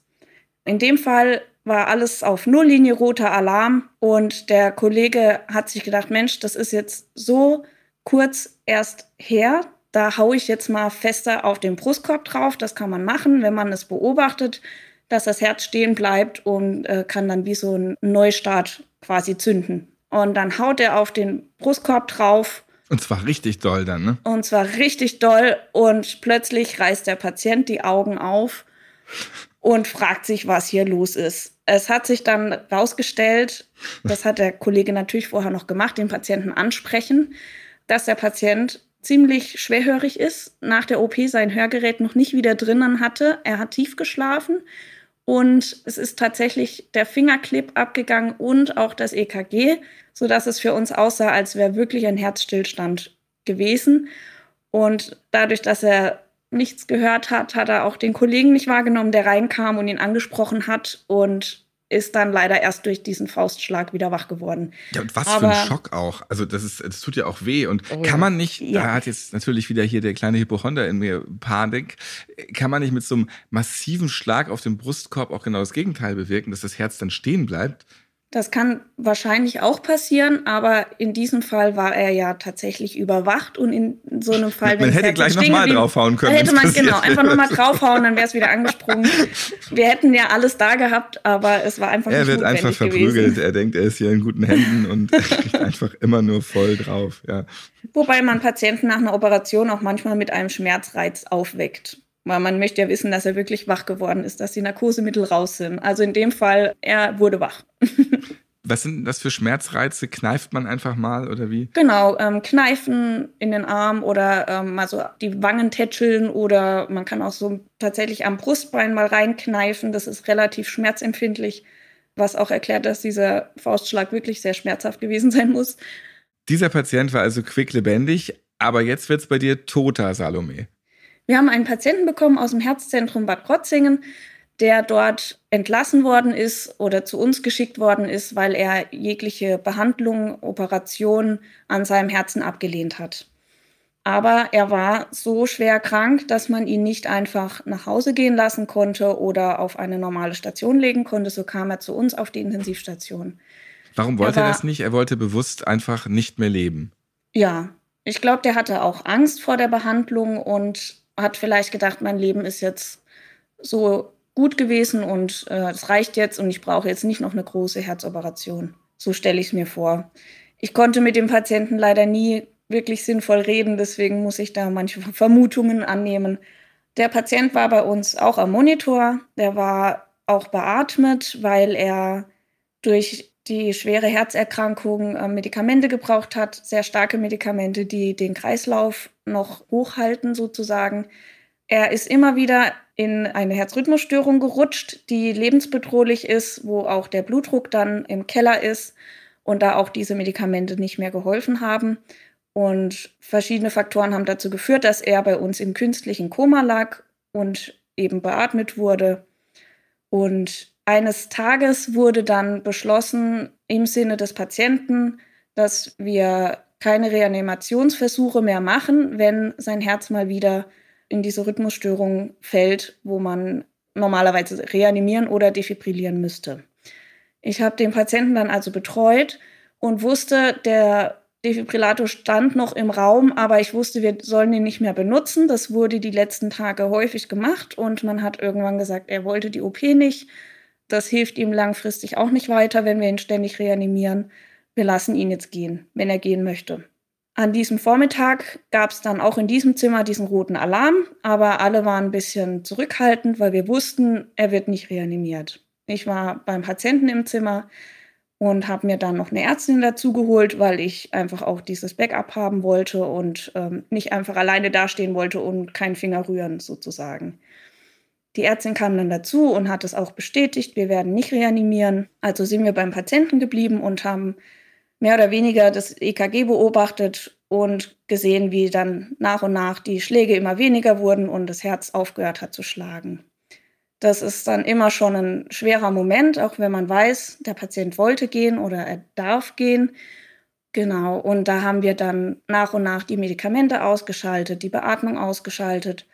In 0.63 0.77
dem 0.77 0.99
Fall 0.99 1.41
war 1.63 1.87
alles 1.87 2.21
auf 2.21 2.45
Nulllinie, 2.45 2.93
roter 2.93 3.31
Alarm 3.31 3.89
und 3.99 4.51
der 4.51 4.71
Kollege 4.71 5.39
hat 5.47 5.69
sich 5.69 5.83
gedacht, 5.83 6.11
Mensch, 6.11 6.39
das 6.39 6.55
ist 6.55 6.71
jetzt 6.71 7.09
so 7.15 7.63
kurz 8.03 8.59
erst 8.65 9.07
her, 9.17 9.61
da 9.91 10.17
haue 10.17 10.35
ich 10.35 10.47
jetzt 10.47 10.69
mal 10.69 10.89
fester 10.89 11.45
auf 11.45 11.59
den 11.59 11.75
Brustkorb 11.75 12.25
drauf, 12.25 12.57
das 12.57 12.75
kann 12.75 12.89
man 12.89 13.03
machen, 13.03 13.41
wenn 13.41 13.53
man 13.53 13.71
es 13.71 13.85
beobachtet 13.85 14.61
dass 15.11 15.25
das 15.25 15.41
Herz 15.41 15.63
stehen 15.63 15.93
bleibt 15.93 16.45
und 16.45 16.85
äh, 16.85 17.03
kann 17.07 17.27
dann 17.27 17.45
wie 17.45 17.55
so 17.55 17.77
ein 17.77 17.95
Neustart 18.01 18.83
quasi 19.01 19.37
zünden. 19.37 19.95
Und 20.09 20.33
dann 20.35 20.57
haut 20.57 20.79
er 20.79 20.99
auf 20.99 21.11
den 21.11 21.49
Brustkorb 21.57 22.07
drauf. 22.07 22.63
Und 22.89 23.01
zwar 23.01 23.25
richtig 23.25 23.59
doll 23.59 23.85
dann, 23.85 24.03
ne? 24.03 24.17
Und 24.23 24.45
zwar 24.45 24.65
richtig 24.65 25.19
doll. 25.19 25.57
Und 25.71 26.21
plötzlich 26.21 26.79
reißt 26.79 27.07
der 27.07 27.15
Patient 27.15 27.69
die 27.69 27.83
Augen 27.83 28.17
auf 28.17 28.65
und 29.59 29.87
fragt 29.87 30.25
sich, 30.25 30.47
was 30.47 30.67
hier 30.67 30.85
los 30.85 31.15
ist. 31.15 31.57
Es 31.65 31.89
hat 31.89 32.07
sich 32.07 32.23
dann 32.23 32.53
rausgestellt, 32.71 33.69
das 34.03 34.25
hat 34.25 34.39
der 34.39 34.51
Kollege 34.51 34.91
natürlich 34.91 35.29
vorher 35.29 35.51
noch 35.51 35.67
gemacht, 35.67 35.97
den 35.97 36.07
Patienten 36.07 36.51
ansprechen, 36.51 37.35
dass 37.91 38.05
der 38.05 38.15
Patient 38.15 38.79
ziemlich 39.01 39.59
schwerhörig 39.59 40.17
ist, 40.17 40.55
nach 40.61 40.85
der 40.85 41.01
OP 41.01 41.15
sein 41.27 41.53
Hörgerät 41.53 41.99
noch 41.99 42.15
nicht 42.15 42.31
wieder 42.31 42.55
drinnen 42.55 43.01
hatte. 43.01 43.39
Er 43.43 43.57
hat 43.57 43.71
tief 43.71 43.97
geschlafen 43.97 44.61
und 45.25 45.81
es 45.83 45.97
ist 45.97 46.17
tatsächlich 46.17 46.87
der 46.93 47.05
Fingerclip 47.05 47.71
abgegangen 47.73 48.33
und 48.37 48.77
auch 48.77 48.93
das 48.93 49.11
EKG, 49.11 49.81
sodass 50.13 50.47
es 50.47 50.57
für 50.57 50.73
uns 50.73 50.93
aussah, 50.93 51.31
als 51.31 51.57
wäre 51.57 51.75
wirklich 51.75 52.07
ein 52.07 52.15
Herzstillstand 52.15 53.13
gewesen. 53.43 54.07
Und 54.71 55.17
dadurch, 55.31 55.61
dass 55.61 55.83
er 55.83 56.23
nichts 56.49 56.87
gehört 56.87 57.29
hat, 57.29 57.55
hat 57.55 57.67
er 57.67 57.83
auch 57.83 57.97
den 57.97 58.13
Kollegen 58.13 58.53
nicht 58.53 58.67
wahrgenommen, 58.67 59.11
der 59.11 59.25
reinkam 59.25 59.77
und 59.77 59.89
ihn 59.89 59.99
angesprochen 59.99 60.67
hat. 60.67 61.03
Und 61.07 61.65
ist 61.91 62.15
dann 62.15 62.31
leider 62.31 62.61
erst 62.61 62.85
durch 62.85 63.03
diesen 63.03 63.27
Faustschlag 63.27 63.91
wieder 63.91 64.11
wach 64.11 64.27
geworden. 64.27 64.73
Ja, 64.93 65.01
und 65.01 65.15
was 65.15 65.27
Aber, 65.27 65.51
für 65.51 65.55
ein 65.55 65.67
Schock 65.67 65.91
auch. 65.91 66.21
Also 66.29 66.45
das 66.45 66.63
ist, 66.63 66.81
das 66.81 67.01
tut 67.01 67.17
ja 67.17 67.25
auch 67.25 67.45
weh. 67.45 67.67
Und 67.67 67.83
oh, 67.91 68.01
kann 68.01 68.19
man 68.19 68.37
nicht, 68.37 68.61
ja. 68.61 68.83
da 68.83 68.93
hat 68.93 69.05
jetzt 69.05 69.33
natürlich 69.33 69.69
wieder 69.69 69.83
hier 69.83 69.99
der 69.99 70.13
kleine 70.13 70.39
Hypochonder 70.39 70.87
in 70.87 70.99
mir 70.99 71.25
Panik, 71.39 71.97
kann 72.53 72.71
man 72.71 72.81
nicht 72.81 72.93
mit 72.93 73.03
so 73.03 73.15
einem 73.15 73.29
massiven 73.49 74.07
Schlag 74.07 74.49
auf 74.49 74.61
den 74.61 74.77
Brustkorb 74.77 75.31
auch 75.31 75.43
genau 75.43 75.59
das 75.59 75.73
Gegenteil 75.73 76.15
bewirken, 76.15 76.51
dass 76.51 76.61
das 76.61 76.79
Herz 76.79 76.97
dann 76.97 77.09
stehen 77.09 77.45
bleibt? 77.45 77.85
Das 78.33 78.49
kann 78.49 78.79
wahrscheinlich 78.95 79.59
auch 79.59 79.83
passieren, 79.83 80.47
aber 80.47 80.85
in 80.97 81.11
diesem 81.11 81.41
Fall 81.41 81.75
war 81.75 81.93
er 81.93 82.11
ja 82.11 82.35
tatsächlich 82.35 82.97
überwacht 82.97 83.57
und 83.57 83.73
in 83.73 83.99
so 84.21 84.31
einem 84.31 84.51
Fall. 84.51 84.79
Man 84.79 84.89
hätte 84.89 85.11
gleich 85.11 85.35
nochmal 85.35 85.67
draufhauen 85.67 86.15
können. 86.15 86.37
Hätte 86.37 86.55
man 86.55 86.71
genau 86.71 87.01
einfach 87.01 87.23
nochmal 87.23 87.49
draufhauen, 87.49 88.03
dann 88.03 88.15
wäre 88.15 88.25
es 88.25 88.33
wieder 88.33 88.49
angesprungen. 88.49 89.05
Wir 89.71 89.89
hätten 89.89 90.13
ja 90.13 90.27
alles 90.29 90.55
da 90.55 90.75
gehabt, 90.75 91.25
aber 91.25 91.65
es 91.65 91.81
war 91.81 91.89
einfach 91.89 92.09
er 92.09 92.19
Er 92.19 92.27
wird 92.27 92.43
einfach 92.43 92.71
verprügelt. 92.71 93.13
Gewesen. 93.13 93.43
Er 93.43 93.51
denkt, 93.51 93.75
er 93.75 93.83
ist 93.83 93.97
hier 93.97 94.11
in 94.11 94.21
guten 94.21 94.43
Händen 94.43 94.89
und 94.89 95.11
kriegt 95.11 95.59
einfach 95.59 95.93
immer 95.95 96.21
nur 96.21 96.41
voll 96.41 96.77
drauf. 96.77 97.21
Ja. 97.27 97.45
Wobei 97.91 98.21
man 98.21 98.39
Patienten 98.39 98.87
nach 98.87 98.97
einer 98.97 99.13
Operation 99.13 99.69
auch 99.69 99.81
manchmal 99.81 100.15
mit 100.15 100.31
einem 100.31 100.47
Schmerzreiz 100.47 101.25
aufweckt. 101.29 101.97
Weil 102.23 102.39
man 102.39 102.59
möchte 102.59 102.81
ja 102.81 102.89
wissen, 102.89 103.11
dass 103.11 103.25
er 103.25 103.35
wirklich 103.35 103.67
wach 103.67 103.85
geworden 103.85 104.23
ist, 104.23 104.41
dass 104.41 104.51
die 104.51 104.61
Narkosemittel 104.61 105.23
raus 105.23 105.57
sind. 105.57 105.79
Also 105.79 106.03
in 106.03 106.13
dem 106.13 106.31
Fall, 106.31 106.75
er 106.81 107.19
wurde 107.19 107.39
wach. 107.39 107.63
Was 108.63 108.83
sind 108.83 109.05
das 109.05 109.19
für 109.19 109.31
Schmerzreize? 109.31 110.07
Kneift 110.07 110.53
man 110.53 110.67
einfach 110.67 110.95
mal 110.95 111.31
oder 111.31 111.49
wie? 111.49 111.69
Genau, 111.73 112.15
ähm, 112.19 112.43
kneifen 112.43 113.29
in 113.39 113.49
den 113.51 113.65
Arm 113.65 114.03
oder 114.03 114.47
ähm, 114.47 114.75
mal 114.75 114.87
so 114.87 115.03
die 115.19 115.41
Wangen 115.41 115.71
tätscheln 115.71 116.29
oder 116.29 116.87
man 116.89 117.03
kann 117.03 117.23
auch 117.23 117.31
so 117.31 117.59
tatsächlich 117.79 118.25
am 118.25 118.37
Brustbein 118.37 118.93
mal 118.93 119.07
reinkneifen. 119.07 119.91
Das 119.91 120.05
ist 120.05 120.27
relativ 120.27 120.69
schmerzempfindlich, 120.69 121.63
was 122.15 122.35
auch 122.35 122.51
erklärt, 122.51 122.85
dass 122.85 123.01
dieser 123.01 123.49
Faustschlag 123.57 124.11
wirklich 124.11 124.41
sehr 124.41 124.53
schmerzhaft 124.53 125.01
gewesen 125.01 125.31
sein 125.31 125.51
muss. 125.51 125.77
Dieser 126.47 126.69
Patient 126.69 127.13
war 127.13 127.21
also 127.21 127.41
quicklebendig, 127.41 128.39
aber 128.59 128.81
jetzt 128.81 129.09
wird 129.09 129.21
es 129.21 129.27
bei 129.27 129.39
dir 129.39 129.65
toter, 129.65 130.13
Salome. 130.13 130.67
Wir 131.27 131.37
haben 131.37 131.49
einen 131.49 131.65
Patienten 131.65 132.05
bekommen 132.05 132.37
aus 132.37 132.51
dem 132.51 132.59
Herzzentrum 132.59 133.25
Bad 133.25 133.45
Krotzingen, 133.45 134.03
der 134.59 134.83
dort 134.83 135.39
entlassen 135.49 136.03
worden 136.03 136.33
ist 136.33 136.79
oder 136.79 137.03
zu 137.03 137.19
uns 137.19 137.41
geschickt 137.41 137.79
worden 137.79 138.05
ist, 138.05 138.35
weil 138.35 138.53
er 138.53 138.85
jegliche 138.91 139.57
Behandlung, 139.57 140.41
Operation 140.41 141.39
an 141.67 141.83
seinem 141.83 142.09
Herzen 142.09 142.43
abgelehnt 142.43 142.99
hat. 142.99 143.27
Aber 144.03 144.49
er 144.51 144.71
war 144.71 145.07
so 145.11 145.45
schwer 145.45 145.79
krank, 145.79 146.27
dass 146.27 146.49
man 146.49 146.67
ihn 146.67 146.83
nicht 146.83 147.07
einfach 147.07 147.65
nach 147.65 147.85
Hause 147.85 148.13
gehen 148.13 148.35
lassen 148.35 148.65
konnte 148.65 149.19
oder 149.19 149.59
auf 149.59 149.77
eine 149.77 149.99
normale 149.99 150.33
Station 150.33 150.79
legen 150.79 151.03
konnte. 151.03 151.29
So 151.29 151.43
kam 151.43 151.69
er 151.69 151.79
zu 151.79 151.93
uns 151.93 152.13
auf 152.15 152.31
die 152.31 152.41
Intensivstation. 152.41 153.39
Warum 153.95 154.17
wollte 154.17 154.39
er, 154.39 154.43
war, 154.43 154.49
er 154.49 154.53
das 154.53 154.63
nicht? 154.63 154.79
Er 154.79 154.91
wollte 154.91 155.17
bewusst 155.17 155.67
einfach 155.67 156.07
nicht 156.07 156.39
mehr 156.39 156.49
leben. 156.49 156.91
Ja, 157.33 157.69
ich 158.03 158.21
glaube, 158.21 158.41
der 158.41 158.55
hatte 158.55 158.81
auch 158.81 159.05
Angst 159.05 159.41
vor 159.41 159.57
der 159.57 159.67
Behandlung 159.67 160.41
und 160.41 161.00
hat 161.21 161.37
vielleicht 161.37 161.71
gedacht, 161.71 162.01
mein 162.01 162.17
Leben 162.17 162.45
ist 162.45 162.61
jetzt 162.61 163.03
so 163.59 164.13
gut 164.35 164.57
gewesen 164.57 165.03
und 165.03 165.31
es 165.31 165.43
äh, 165.43 165.85
reicht 165.87 166.17
jetzt 166.17 166.39
und 166.39 166.49
ich 166.49 166.61
brauche 166.61 166.87
jetzt 166.87 167.03
nicht 167.03 167.21
noch 167.21 167.33
eine 167.33 167.43
große 167.43 167.81
Herzoperation. 167.81 168.75
So 168.97 169.13
stelle 169.13 169.39
ich 169.39 169.47
es 169.47 169.53
mir 169.53 169.65
vor. 169.65 170.11
Ich 170.59 170.73
konnte 170.73 171.01
mit 171.01 171.15
dem 171.15 171.27
Patienten 171.27 171.77
leider 171.77 172.05
nie 172.05 172.47
wirklich 172.69 173.03
sinnvoll 173.03 173.39
reden, 173.39 173.77
deswegen 173.77 174.23
muss 174.23 174.39
ich 174.39 174.53
da 174.53 174.69
manche 174.69 175.01
Vermutungen 175.13 175.83
annehmen. 175.83 176.39
Der 176.97 177.09
Patient 177.09 177.53
war 177.55 177.69
bei 177.69 177.83
uns 177.83 178.15
auch 178.17 178.37
am 178.37 178.51
Monitor, 178.51 179.19
der 179.37 179.55
war 179.55 180.07
auch 180.25 180.47
beatmet, 180.47 181.39
weil 181.41 181.75
er 181.75 182.29
durch 182.81 183.30
die 183.47 183.73
schwere 183.73 184.07
Herzerkrankung 184.07 185.15
äh, 185.15 185.27
Medikamente 185.27 185.87
gebraucht 185.87 186.35
hat, 186.35 186.55
sehr 186.55 186.83
starke 186.83 187.17
Medikamente, 187.17 187.85
die 187.85 188.15
den 188.15 188.33
Kreislauf 188.33 189.09
noch 189.25 189.65
hochhalten 189.71 190.35
sozusagen. 190.35 191.07
Er 191.67 191.91
ist 191.91 192.07
immer 192.07 192.35
wieder 192.35 192.73
in 192.95 193.25
eine 193.25 193.53
Herzrhythmusstörung 193.53 194.39
gerutscht, 194.39 195.09
die 195.09 195.31
lebensbedrohlich 195.31 196.27
ist, 196.27 196.65
wo 196.65 196.81
auch 196.81 197.07
der 197.07 197.23
Blutdruck 197.23 197.71
dann 197.71 198.05
im 198.05 198.27
Keller 198.27 198.61
ist 198.61 198.93
und 199.43 199.61
da 199.61 199.75
auch 199.75 199.89
diese 199.89 200.13
Medikamente 200.15 200.79
nicht 200.79 200.99
mehr 200.99 201.11
geholfen 201.11 201.61
haben. 201.61 201.97
Und 202.53 203.15
verschiedene 203.19 203.69
Faktoren 203.69 204.13
haben 204.13 204.25
dazu 204.25 204.49
geführt, 204.49 204.83
dass 204.83 205.01
er 205.01 205.23
bei 205.23 205.37
uns 205.37 205.59
im 205.59 205.73
künstlichen 205.73 206.29
Koma 206.29 206.61
lag 206.61 207.01
und 207.31 207.79
eben 207.95 208.21
beatmet 208.21 208.77
wurde. 208.77 209.25
Und 210.09 210.73
eines 210.91 211.29
Tages 211.29 211.95
wurde 211.95 212.21
dann 212.25 212.63
beschlossen 212.63 213.49
im 213.67 213.85
Sinne 213.85 214.17
des 214.17 214.33
Patienten, 214.33 215.21
dass 215.55 215.95
wir 215.97 216.57
keine 216.81 217.11
Reanimationsversuche 217.11 218.41
mehr 218.41 218.59
machen, 218.59 219.17
wenn 219.17 219.53
sein 219.57 219.79
Herz 219.79 220.09
mal 220.09 220.27
wieder 220.27 220.65
in 221.07 221.23
diese 221.23 221.47
Rhythmusstörung 221.47 222.35
fällt, 222.41 222.99
wo 223.03 223.19
man 223.19 223.63
normalerweise 223.93 224.61
reanimieren 224.73 225.29
oder 225.29 225.51
defibrillieren 225.51 226.19
müsste. 226.19 226.63
Ich 227.41 227.61
habe 227.61 227.77
den 227.77 227.91
Patienten 227.91 228.35
dann 228.35 228.49
also 228.49 228.71
betreut 228.71 229.39
und 229.79 230.01
wusste, 230.01 230.59
der 230.65 231.21
Defibrillator 231.45 232.07
stand 232.07 232.57
noch 232.57 232.73
im 232.73 232.89
Raum, 232.89 233.31
aber 233.31 233.61
ich 233.61 233.73
wusste, 233.73 234.01
wir 234.01 234.17
sollen 234.21 234.51
ihn 234.51 234.63
nicht 234.63 234.81
mehr 234.81 234.93
benutzen. 234.93 235.47
Das 235.47 235.73
wurde 235.73 236.01
die 236.01 236.11
letzten 236.11 236.49
Tage 236.49 236.89
häufig 236.89 237.29
gemacht 237.29 237.77
und 237.77 238.03
man 238.03 238.21
hat 238.21 238.41
irgendwann 238.41 238.77
gesagt, 238.77 239.05
er 239.09 239.23
wollte 239.23 239.49
die 239.49 239.61
OP 239.61 239.81
nicht. 239.81 240.27
Das 240.91 241.07
hilft 241.07 241.37
ihm 241.37 241.53
langfristig 241.53 242.17
auch 242.17 242.31
nicht 242.31 242.49
weiter, 242.49 242.83
wenn 242.83 242.99
wir 242.99 243.07
ihn 243.07 243.17
ständig 243.17 243.59
reanimieren. 243.59 244.31
Wir 244.75 244.83
lassen 244.83 245.15
ihn 245.15 245.31
jetzt 245.31 245.51
gehen, 245.51 245.87
wenn 245.93 246.09
er 246.09 246.19
gehen 246.19 246.43
möchte. 246.43 246.83
An 247.33 247.53
diesem 247.53 247.79
Vormittag 247.79 248.59
gab 248.71 248.91
es 248.91 248.99
dann 248.99 249.21
auch 249.21 249.37
in 249.37 249.47
diesem 249.47 249.77
Zimmer 249.77 250.03
diesen 250.03 250.27
roten 250.27 250.57
Alarm, 250.57 250.95
aber 251.23 251.61
alle 251.61 251.85
waren 251.85 252.05
ein 252.05 252.11
bisschen 252.11 252.65
zurückhaltend, 252.65 253.39
weil 253.39 253.53
wir 253.53 253.69
wussten, 253.69 254.31
er 254.35 254.51
wird 254.51 254.67
nicht 254.67 254.89
reanimiert. 254.89 255.63
Ich 255.87 256.07
war 256.07 256.43
beim 256.45 256.61
Patienten 256.61 257.07
im 257.07 257.25
Zimmer 257.25 257.69
und 258.37 258.67
habe 258.67 258.87
mir 258.87 258.97
dann 258.97 259.15
noch 259.15 259.31
eine 259.31 259.43
Ärztin 259.43 259.81
dazu 259.81 260.11
geholt, 260.11 260.59
weil 260.59 260.81
ich 260.81 261.13
einfach 261.13 261.41
auch 261.41 261.61
dieses 261.61 261.93
Backup 261.93 262.35
haben 262.35 262.63
wollte 262.63 263.05
und 263.05 263.51
ähm, 263.55 263.85
nicht 263.89 264.11
einfach 264.11 264.35
alleine 264.35 264.71
dastehen 264.71 265.13
wollte 265.13 265.39
und 265.39 265.73
keinen 265.73 265.95
Finger 265.95 266.27
rühren 266.27 266.59
sozusagen. 266.59 267.39
Die 268.35 268.43
Ärztin 268.43 268.73
kam 268.73 268.97
dann 268.97 269.09
dazu 269.09 269.51
und 269.51 269.69
hat 269.69 269.83
es 269.83 269.93
auch 269.93 270.11
bestätigt, 270.11 270.75
wir 270.75 270.87
werden 270.87 271.13
nicht 271.13 271.33
reanimieren. 271.33 272.09
Also 272.21 272.45
sind 272.45 272.63
wir 272.63 272.73
beim 272.73 272.91
Patienten 272.91 273.39
geblieben 273.39 273.81
und 273.81 274.05
haben 274.05 274.37
mehr 274.99 275.15
oder 275.15 275.31
weniger 275.31 275.71
das 275.71 275.95
EKG 275.99 276.45
beobachtet 276.45 277.37
und 277.49 277.97
gesehen, 278.07 278.51
wie 278.51 278.69
dann 278.69 279.15
nach 279.19 279.43
und 279.43 279.51
nach 279.51 279.79
die 279.79 279.99
Schläge 279.99 280.35
immer 280.35 280.57
weniger 280.57 280.99
wurden 280.99 281.27
und 281.27 281.47
das 281.47 281.63
Herz 281.63 281.89
aufgehört 281.89 282.41
hat 282.41 282.53
zu 282.53 282.63
schlagen. 282.63 283.25
Das 283.99 284.21
ist 284.21 284.47
dann 284.47 284.63
immer 284.63 284.89
schon 284.89 285.15
ein 285.15 285.45
schwerer 285.51 285.91
Moment, 285.91 286.39
auch 286.39 286.57
wenn 286.57 286.71
man 286.71 286.87
weiß, 286.87 287.39
der 287.41 287.53
Patient 287.53 287.97
wollte 287.97 288.27
gehen 288.27 288.57
oder 288.57 288.77
er 288.77 289.03
darf 289.15 289.55
gehen. 289.57 289.91
Genau, 290.73 291.19
und 291.19 291.47
da 291.47 291.61
haben 291.61 291.81
wir 291.81 291.93
dann 291.95 292.41
nach 292.47 292.73
und 292.73 292.83
nach 292.83 293.03
die 293.03 293.17
Medikamente 293.17 293.83
ausgeschaltet, 293.83 294.63
die 294.63 294.69
Beatmung 294.69 295.17
ausgeschaltet, 295.17 296.07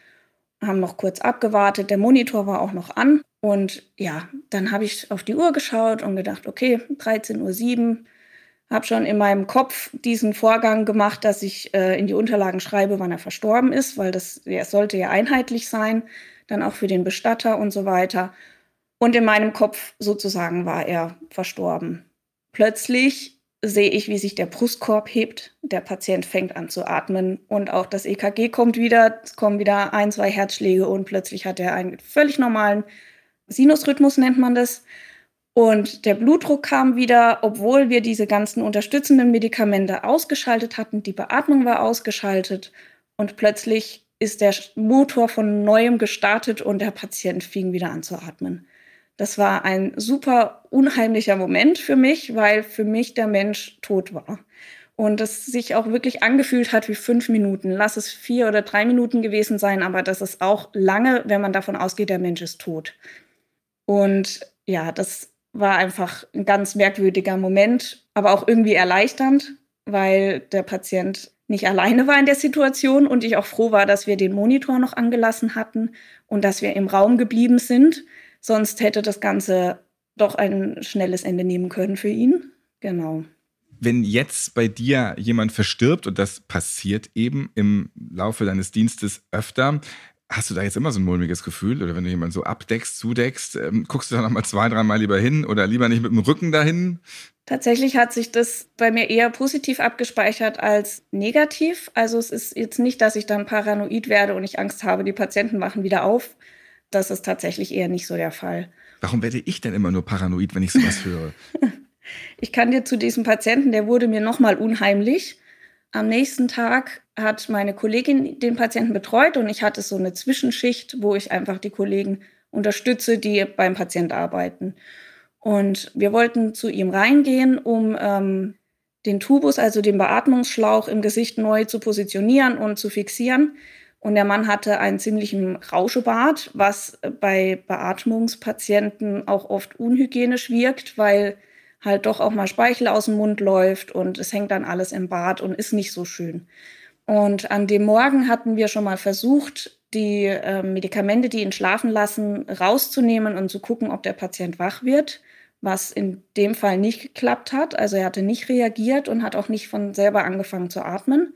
haben 0.62 0.80
noch 0.80 0.98
kurz 0.98 1.22
abgewartet, 1.22 1.90
der 1.90 1.98
Monitor 1.98 2.48
war 2.48 2.62
auch 2.62 2.74
noch 2.74 2.96
an. 2.96 3.22
Und 3.42 3.84
ja, 3.98 4.28
dann 4.50 4.72
habe 4.72 4.84
ich 4.84 5.12
auf 5.12 5.24
die 5.24 5.36
Uhr 5.36 5.52
geschaut 5.54 6.02
und 6.02 6.16
gedacht, 6.16 6.48
okay, 6.48 6.80
13.07 6.98 7.90
Uhr, 7.90 7.98
habe 8.70 8.86
schon 8.86 9.06
in 9.06 9.18
meinem 9.18 9.48
Kopf 9.48 9.92
diesen 9.94 10.34
Vorgang 10.34 10.84
gemacht, 10.84 11.24
dass 11.24 11.42
ich 11.42 11.74
äh, 11.74 11.98
in 11.98 12.08
die 12.08 12.14
Unterlagen 12.14 12.60
schreibe, 12.60 13.00
wann 13.00 13.12
er 13.12 13.20
verstorben 13.20 13.72
ist, 13.72 13.98
weil 13.98 14.12
das 14.12 14.42
ja, 14.44 14.66
sollte 14.66 14.98
ja 14.98 15.10
einheitlich 15.10 15.70
sein 15.70 16.04
dann 16.48 16.64
auch 16.64 16.74
für 16.74 16.88
den 16.88 17.04
Bestatter 17.04 17.58
und 17.58 17.72
so 17.72 17.86
weiter. 17.86 18.34
Und 19.00 19.16
in 19.16 19.26
meinem 19.26 19.54
Kopf 19.54 19.94
sozusagen 20.00 20.66
war 20.66 20.88
er 20.88 21.18
verstorben. 21.30 22.06
Plötzlich 22.52 23.37
sehe 23.70 23.90
ich, 23.90 24.08
wie 24.08 24.18
sich 24.18 24.36
der 24.36 24.46
Brustkorb 24.46 25.08
hebt. 25.08 25.56
Der 25.62 25.82
Patient 25.82 26.26
fängt 26.26 26.56
an 26.56 26.70
zu 26.70 26.86
atmen 26.86 27.40
und 27.48 27.72
auch 27.72 27.86
das 27.86 28.06
EKG 28.06 28.50
kommt 28.50 28.78
wieder. 28.78 29.20
Es 29.24 29.36
kommen 29.36 29.60
wieder 29.60 29.94
ein, 29.94 30.12
zwei 30.12 30.30
Herzschläge 30.30 30.88
und 30.88 31.06
plötzlich 31.06 31.46
hat 31.46 31.60
er 31.60 31.74
einen 31.74 32.00
völlig 32.00 32.40
normalen 32.40 32.84
Sinusrhythmus, 33.48 34.18
nennt 34.18 34.38
man 34.38 34.56
das. 34.56 34.84
Und 35.54 36.06
der 36.06 36.14
Blutdruck 36.14 36.64
kam 36.64 36.96
wieder, 36.96 37.40
obwohl 37.42 37.90
wir 37.90 38.02
diese 38.02 38.28
ganzen 38.28 38.62
unterstützenden 38.62 39.32
Medikamente 39.32 40.04
ausgeschaltet 40.04 40.78
hatten. 40.78 41.02
Die 41.02 41.14
Beatmung 41.14 41.66
war 41.66 41.82
ausgeschaltet 41.82 42.72
und 43.16 43.38
plötzlich 43.38 44.06
ist 44.20 44.42
der 44.42 44.54
Motor 44.76 45.30
von 45.30 45.64
neuem 45.64 45.98
gestartet 45.98 46.62
und 46.62 46.80
der 46.80 46.92
Patient 46.92 47.44
fing 47.44 47.72
wieder 47.72 47.90
an 47.90 48.04
zu 48.04 48.16
atmen. 48.16 48.68
Das 49.18 49.38
war 49.38 49.66
ein 49.66 49.94
super 49.98 50.64
unheimlicher 50.70 51.36
Moment 51.36 51.80
für 51.80 51.96
mich, 51.96 52.36
weil 52.36 52.64
für 52.64 52.84
mich 52.84 53.16
der 53.16 53.28
Mensch 53.28 53.80
tot 53.82 54.14
war. 54.14 54.40
Und 54.96 55.22
es 55.22 55.46
sich 55.46 55.76
auch 55.76 55.88
wirklich 55.88 56.24
angefühlt 56.24 56.72
hat 56.72 56.88
wie 56.90 56.96
fünf 56.96 57.30
Minuten. 57.30 57.72
Lass 57.72 57.98
es 57.98 58.12
vier 58.12 58.48
oder 58.48 58.62
drei 58.62 58.86
Minuten 58.86 59.22
gewesen 59.22 59.60
sein, 59.60 59.84
aber 59.84 60.02
das 60.02 60.22
ist 60.22 60.42
auch 60.42 60.70
lange, 60.74 61.24
wenn 61.26 61.42
man 61.42 61.54
davon 61.54 61.76
ausgeht, 61.76 62.10
der 62.10 62.20
Mensch 62.20 62.42
ist 62.42 62.62
tot. 62.62 62.96
Und 63.86 64.40
ja, 64.66 64.92
das 64.92 65.34
war 65.54 65.78
einfach 65.78 66.26
ein 66.34 66.46
ganz 66.46 66.76
merkwürdiger 66.76 67.38
Moment, 67.38 68.06
aber 68.14 68.34
auch 68.34 68.48
irgendwie 68.48 68.74
erleichternd, 68.74 69.54
weil 69.86 70.40
der 70.40 70.64
Patient 70.64 71.32
nicht 71.48 71.68
alleine 71.68 72.08
war 72.08 72.20
in 72.20 72.26
der 72.26 72.36
Situation 72.36 73.08
und 73.08 73.24
ich 73.24 73.38
auch 73.38 73.46
froh 73.46 73.72
war, 73.72 73.86
dass 73.86 74.06
wir 74.06 74.18
den 74.18 74.34
Monitor 74.34 74.80
noch 74.80 74.94
angelassen 74.94 75.56
hatten 75.56 75.92
und 76.28 76.44
dass 76.44 76.62
wir 76.62 76.76
im 76.76 76.88
Raum 76.88 77.18
geblieben 77.18 77.58
sind. 77.58 78.04
Sonst 78.40 78.80
hätte 78.82 79.02
das 79.02 79.20
Ganze 79.20 79.80
doch 80.16 80.36
ein 80.36 80.82
schnelles 80.82 81.24
Ende 81.24 81.44
nehmen 81.44 81.70
können 81.70 81.98
für 81.98 82.10
ihn. 82.10 82.52
Genau. 82.80 83.24
Wenn 83.80 84.04
jetzt 84.04 84.56
bei 84.56 84.68
dir 84.68 85.16
jemand 85.18 85.52
verstirbt, 85.52 86.08
und 86.08 86.18
das 86.18 86.40
passiert 86.40 87.12
eben 87.14 87.52
im 87.54 87.92
Laufe 87.96 88.46
deines 88.46 88.72
Dienstes 88.72 89.22
öfter, 89.32 89.82
Hast 90.30 90.50
du 90.50 90.56
da 90.56 90.62
jetzt 90.62 90.76
immer 90.76 90.92
so 90.92 91.00
ein 91.00 91.06
mulmiges 91.06 91.42
Gefühl? 91.42 91.82
Oder 91.82 91.96
wenn 91.96 92.04
du 92.04 92.10
jemanden 92.10 92.34
so 92.34 92.44
abdeckst, 92.44 92.98
zudeckst, 92.98 93.56
ähm, 93.56 93.86
guckst 93.88 94.12
du 94.12 94.16
da 94.16 94.22
nochmal 94.22 94.44
zwei, 94.44 94.68
dreimal 94.68 95.00
lieber 95.00 95.18
hin 95.18 95.46
oder 95.46 95.66
lieber 95.68 95.88
nicht 95.88 96.02
mit 96.02 96.12
dem 96.12 96.20
Rücken 96.20 96.52
dahin? 96.52 97.00
Tatsächlich 97.46 97.96
hat 97.96 98.12
sich 98.12 98.34
das 98.34 98.68
bei 98.76 98.92
mir 98.92 99.10
eher 99.10 99.30
positiv 99.30 99.80
abgespeichert 99.80 100.60
als 100.60 101.04
negativ. 101.12 101.90
Also 101.94 102.18
es 102.18 102.32
ist 102.32 102.58
jetzt 102.58 102.78
nicht, 102.78 103.00
dass 103.00 103.16
ich 103.16 103.26
dann 103.26 103.46
paranoid 103.46 104.10
werde 104.10 104.36
und 104.36 104.44
ich 104.44 104.60
Angst 104.60 104.84
habe, 104.84 105.06
die 105.06 105.14
Patienten 105.14 105.62
wachen 105.62 105.84
wieder 105.84 106.04
auf. 106.04 106.36
Das 106.92 107.12
ist 107.12 107.26
tatsächlich 107.26 107.74
eher 107.74 107.88
nicht 107.88 108.08
so 108.08 108.16
der 108.16 108.32
Fall. 108.32 108.70
Warum 109.02 109.22
werde 109.22 109.40
ich 109.40 109.62
denn 109.62 109.74
immer 109.74 109.92
nur 109.92 110.06
paranoid, 110.06 110.56
wenn 110.56 110.64
ich 110.64 110.72
sowas 110.72 111.04
höre? 111.06 111.34
ich 112.40 112.52
kann 112.52 112.72
dir 112.72 112.86
zu 112.86 112.98
diesem 112.98 113.24
Patienten, 113.24 113.72
der 113.72 113.88
wurde 113.88 114.08
mir 114.08 114.22
nochmal 114.22 114.56
unheimlich. 114.56 115.40
Am 115.92 116.08
nächsten 116.08 116.48
Tag 116.48 117.02
hat 117.18 117.50
meine 117.50 117.74
Kollegin 117.74 118.40
den 118.40 118.56
Patienten 118.56 118.94
betreut 118.94 119.38
und 119.38 119.50
ich 119.50 119.64
hatte 119.64 119.82
so 119.82 119.96
eine 119.96 120.14
Zwischenschicht, 120.14 120.98
wo 121.00 121.16
ich 121.16 121.32
einfach 121.32 121.58
die 121.58 121.70
Kollegen 121.70 122.22
unterstütze, 122.52 123.18
die 123.18 123.46
beim 123.46 123.74
Patient 123.74 124.12
arbeiten. 124.12 124.76
Und 125.40 125.92
wir 125.96 126.12
wollten 126.12 126.54
zu 126.54 126.70
ihm 126.70 126.90
reingehen, 126.90 127.58
um 127.58 127.98
ähm, 128.00 128.56
den 129.06 129.20
Tubus, 129.20 129.60
also 129.60 129.82
den 129.82 129.98
Beatmungsschlauch 129.98 130.88
im 130.88 131.02
Gesicht 131.02 131.38
neu 131.38 131.66
zu 131.66 131.80
positionieren 131.80 132.58
und 132.58 132.78
zu 132.78 132.90
fixieren. 132.90 133.58
Und 134.00 134.16
der 134.16 134.26
Mann 134.26 134.48
hatte 134.48 134.80
einen 134.80 135.00
ziemlichen 135.00 135.56
Rauschebart, 135.56 136.52
was 136.54 137.00
bei 137.20 137.64
Beatmungspatienten 137.68 139.28
auch 139.28 139.50
oft 139.50 139.80
unhygienisch 139.80 140.50
wirkt, 140.50 140.98
weil 140.98 141.38
halt 141.82 142.06
doch 142.06 142.20
auch 142.20 142.32
mal 142.32 142.48
Speichel 142.48 142.88
aus 142.88 143.06
dem 143.06 143.16
Mund 143.16 143.40
läuft 143.40 143.92
und 143.92 144.18
es 144.18 144.34
hängt 144.34 144.52
dann 144.52 144.66
alles 144.66 144.92
im 144.92 145.10
Bart 145.10 145.42
und 145.42 145.56
ist 145.56 145.74
nicht 145.74 145.94
so 145.94 146.06
schön. 146.06 146.48
Und 147.06 147.52
an 147.52 147.68
dem 147.68 147.86
Morgen 147.86 148.28
hatten 148.28 148.58
wir 148.58 148.68
schon 148.68 148.84
mal 148.84 148.98
versucht, 148.98 149.80
die 149.94 150.26
äh, 150.26 150.64
Medikamente, 150.64 151.30
die 151.30 151.42
ihn 151.42 151.54
schlafen 151.54 151.90
lassen, 151.90 152.50
rauszunehmen 152.50 153.38
und 153.38 153.50
zu 153.50 153.60
gucken, 153.62 153.92
ob 153.92 154.04
der 154.04 154.14
Patient 154.14 154.60
wach 154.60 154.84
wird, 154.84 155.22
was 155.62 155.92
in 155.92 156.24
dem 156.36 156.56
Fall 156.56 156.78
nicht 156.78 157.02
geklappt 157.02 157.54
hat. 157.54 157.80
Also 157.80 157.96
er 157.96 158.06
hatte 158.06 158.22
nicht 158.22 158.50
reagiert 158.50 159.08
und 159.08 159.24
hat 159.24 159.36
auch 159.36 159.48
nicht 159.50 159.70
von 159.70 159.94
selber 159.94 160.26
angefangen 160.26 160.70
zu 160.70 160.84
atmen. 160.84 161.34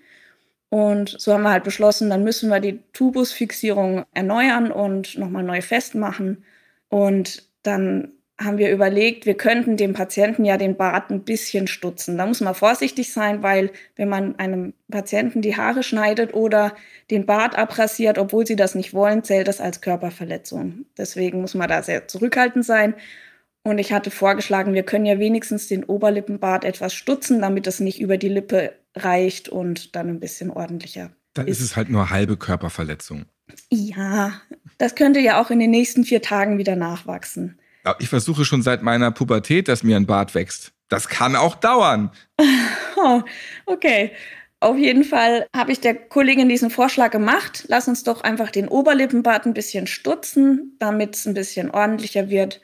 Und 0.71 1.19
so 1.19 1.34
haben 1.34 1.43
wir 1.43 1.51
halt 1.51 1.65
beschlossen, 1.65 2.10
dann 2.10 2.23
müssen 2.23 2.49
wir 2.49 2.62
die 2.62 2.79
Tubusfixierung 2.93 4.05
erneuern 4.13 4.71
und 4.71 5.17
nochmal 5.17 5.43
neu 5.43 5.62
festmachen. 5.62 6.45
Und 6.88 7.43
dann 7.62 8.13
haben 8.39 8.57
wir 8.57 8.71
überlegt, 8.71 9.25
wir 9.25 9.34
könnten 9.36 9.75
dem 9.75 9.91
Patienten 9.91 10.45
ja 10.45 10.55
den 10.55 10.77
Bart 10.77 11.10
ein 11.12 11.25
bisschen 11.25 11.67
stutzen. 11.67 12.17
Da 12.17 12.25
muss 12.25 12.39
man 12.39 12.55
vorsichtig 12.55 13.12
sein, 13.12 13.43
weil 13.43 13.71
wenn 13.97 14.07
man 14.07 14.39
einem 14.39 14.73
Patienten 14.89 15.41
die 15.41 15.57
Haare 15.57 15.84
schneidet 15.84 16.34
oder 16.34 16.73
den 17.12 17.25
Bart 17.25 17.57
abrasiert, 17.57 18.17
obwohl 18.17 18.47
sie 18.47 18.55
das 18.55 18.73
nicht 18.73 18.93
wollen, 18.93 19.25
zählt 19.25 19.49
das 19.49 19.60
als 19.60 19.81
Körperverletzung. 19.81 20.86
Deswegen 20.97 21.41
muss 21.41 21.53
man 21.53 21.67
da 21.67 21.84
sehr 21.84 22.07
zurückhaltend 22.07 22.65
sein. 22.65 22.95
Und 23.63 23.78
ich 23.78 23.93
hatte 23.93 24.10
vorgeschlagen, 24.10 24.74
wir 24.74 24.84
können 24.84 25.06
ja 25.06 25.19
wenigstens 25.19 25.67
den 25.67 25.84
Oberlippenbart 25.84 26.65
etwas 26.65 26.93
stutzen, 26.93 27.41
damit 27.41 27.67
es 27.67 27.80
nicht 27.80 28.02
über 28.02 28.17
die 28.17 28.30
Lippe 28.30 28.74
reicht 28.95 29.50
und 29.50 29.95
dann 29.95 30.10
ein 30.10 30.19
bisschen 30.19 30.50
ordentlicher. 30.50 31.12
Dann 31.34 31.47
ist, 31.47 31.60
ist 31.60 31.65
es 31.65 31.76
halt 31.76 31.89
nur 31.89 32.10
halbe 32.10 32.38
Körperverletzung. 32.38 33.26
Ja, 33.69 34.41
das 34.78 34.95
könnte 34.95 35.19
ja 35.19 35.41
auch 35.41 35.52
in 35.52 35.60
den 35.60 35.71
nächsten 35.71 36.04
vier 36.04 36.21
Tagen 36.21 36.58
wieder 36.58 36.76
nachwachsen. 36.76 37.60
Ich 38.00 38.10
versuche 38.10 38.45
schon 38.45 38.62
seit 38.62 38.84
meiner 38.84 39.12
Pubertät, 39.12 39.67
dass 39.67 39.84
mir 39.84 39.95
ein 39.95 40.06
Bart 40.06 40.36
wächst. 40.36 40.71
Das 40.88 41.08
kann 41.08 41.36
auch 41.36 41.56
dauern. 41.56 42.12
Oh, 43.04 43.24
okay. 43.65 44.12
Auf 44.60 44.78
jeden 44.78 45.04
Fall 45.04 45.47
habe 45.56 45.71
ich 45.71 45.80
der 45.80 45.95
Kollegin 45.95 46.50
diesen 46.50 46.69
Vorschlag 46.69 47.10
gemacht. 47.10 47.65
Lass 47.67 47.88
uns 47.88 48.04
doch 48.04 48.21
einfach 48.21 48.52
den 48.52 48.67
Oberlippenbart 48.67 49.47
ein 49.47 49.56
bisschen 49.56 49.88
stutzen, 49.88 50.76
damit 50.78 51.15
es 51.15 51.26
ein 51.26 51.34
bisschen 51.34 51.71
ordentlicher 51.71 52.30
wird. 52.30 52.62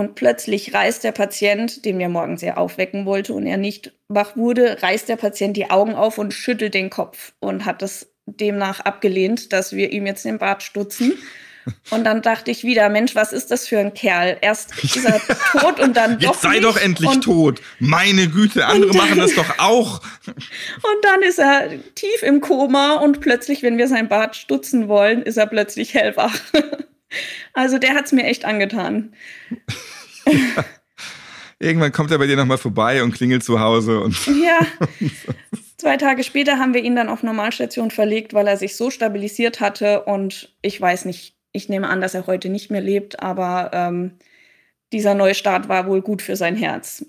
Und 0.00 0.14
plötzlich 0.14 0.72
reißt 0.72 1.04
der 1.04 1.12
Patient, 1.12 1.84
den 1.84 1.98
wir 1.98 2.08
morgens 2.08 2.40
sehr 2.40 2.56
aufwecken 2.56 3.04
wollte 3.04 3.34
und 3.34 3.46
er 3.46 3.58
nicht 3.58 3.92
wach 4.08 4.34
wurde, 4.34 4.82
reißt 4.82 5.10
der 5.10 5.16
Patient 5.16 5.54
die 5.58 5.68
Augen 5.68 5.94
auf 5.94 6.16
und 6.16 6.32
schüttelt 6.32 6.72
den 6.72 6.88
Kopf 6.88 7.34
und 7.38 7.66
hat 7.66 7.82
es 7.82 8.10
demnach 8.24 8.80
abgelehnt, 8.80 9.52
dass 9.52 9.74
wir 9.74 9.92
ihm 9.92 10.06
jetzt 10.06 10.24
den 10.24 10.38
Bart 10.38 10.62
stutzen. 10.62 11.18
Und 11.90 12.04
dann 12.04 12.22
dachte 12.22 12.50
ich 12.50 12.64
wieder, 12.64 12.88
Mensch, 12.88 13.14
was 13.14 13.34
ist 13.34 13.50
das 13.50 13.68
für 13.68 13.78
ein 13.78 13.92
Kerl? 13.92 14.38
Erst 14.40 14.72
ist 14.82 15.04
er 15.04 15.20
tot 15.60 15.78
und 15.78 15.94
dann 15.98 16.12
Jetzt 16.12 16.24
doch 16.24 16.34
sei 16.40 16.52
nicht. 16.52 16.64
doch 16.64 16.78
endlich 16.78 17.10
und, 17.10 17.20
tot. 17.22 17.60
Meine 17.78 18.26
Güte, 18.30 18.64
andere 18.64 18.92
dann- 18.92 18.96
machen 18.96 19.18
das 19.18 19.34
doch 19.34 19.58
auch. 19.58 20.00
Und 20.26 21.04
dann 21.04 21.20
ist 21.28 21.38
er 21.38 21.68
tief 21.94 22.22
im 22.22 22.40
Koma 22.40 22.94
und 22.94 23.20
plötzlich, 23.20 23.62
wenn 23.62 23.76
wir 23.76 23.86
sein 23.86 24.08
Bad 24.08 24.34
stutzen 24.34 24.88
wollen, 24.88 25.20
ist 25.22 25.36
er 25.36 25.46
plötzlich 25.46 25.92
hellwach. 25.92 26.34
Also 27.52 27.78
der 27.78 27.94
hat's 27.94 28.12
mir 28.12 28.24
echt 28.24 28.44
angetan. 28.44 29.14
Irgendwann 31.58 31.92
kommt 31.92 32.10
er 32.10 32.18
bei 32.18 32.26
dir 32.26 32.36
nochmal 32.36 32.58
vorbei 32.58 33.02
und 33.02 33.12
klingelt 33.12 33.44
zu 33.44 33.60
Hause 33.60 34.00
und 34.00 34.16
Ja. 34.26 34.60
Zwei 35.76 35.96
Tage 35.96 36.24
später 36.24 36.58
haben 36.58 36.74
wir 36.74 36.82
ihn 36.82 36.94
dann 36.94 37.08
auf 37.08 37.22
Normalstation 37.22 37.90
verlegt, 37.90 38.34
weil 38.34 38.46
er 38.46 38.58
sich 38.58 38.76
so 38.76 38.90
stabilisiert 38.90 39.60
hatte. 39.60 40.02
Und 40.02 40.54
ich 40.60 40.78
weiß 40.78 41.06
nicht, 41.06 41.36
ich 41.52 41.70
nehme 41.70 41.88
an, 41.88 42.02
dass 42.02 42.14
er 42.14 42.26
heute 42.26 42.50
nicht 42.50 42.70
mehr 42.70 42.82
lebt, 42.82 43.20
aber 43.20 43.70
ähm, 43.72 44.18
dieser 44.92 45.14
Neustart 45.14 45.68
war 45.68 45.86
wohl 45.86 46.02
gut 46.02 46.20
für 46.20 46.36
sein 46.36 46.54
Herz. 46.54 47.06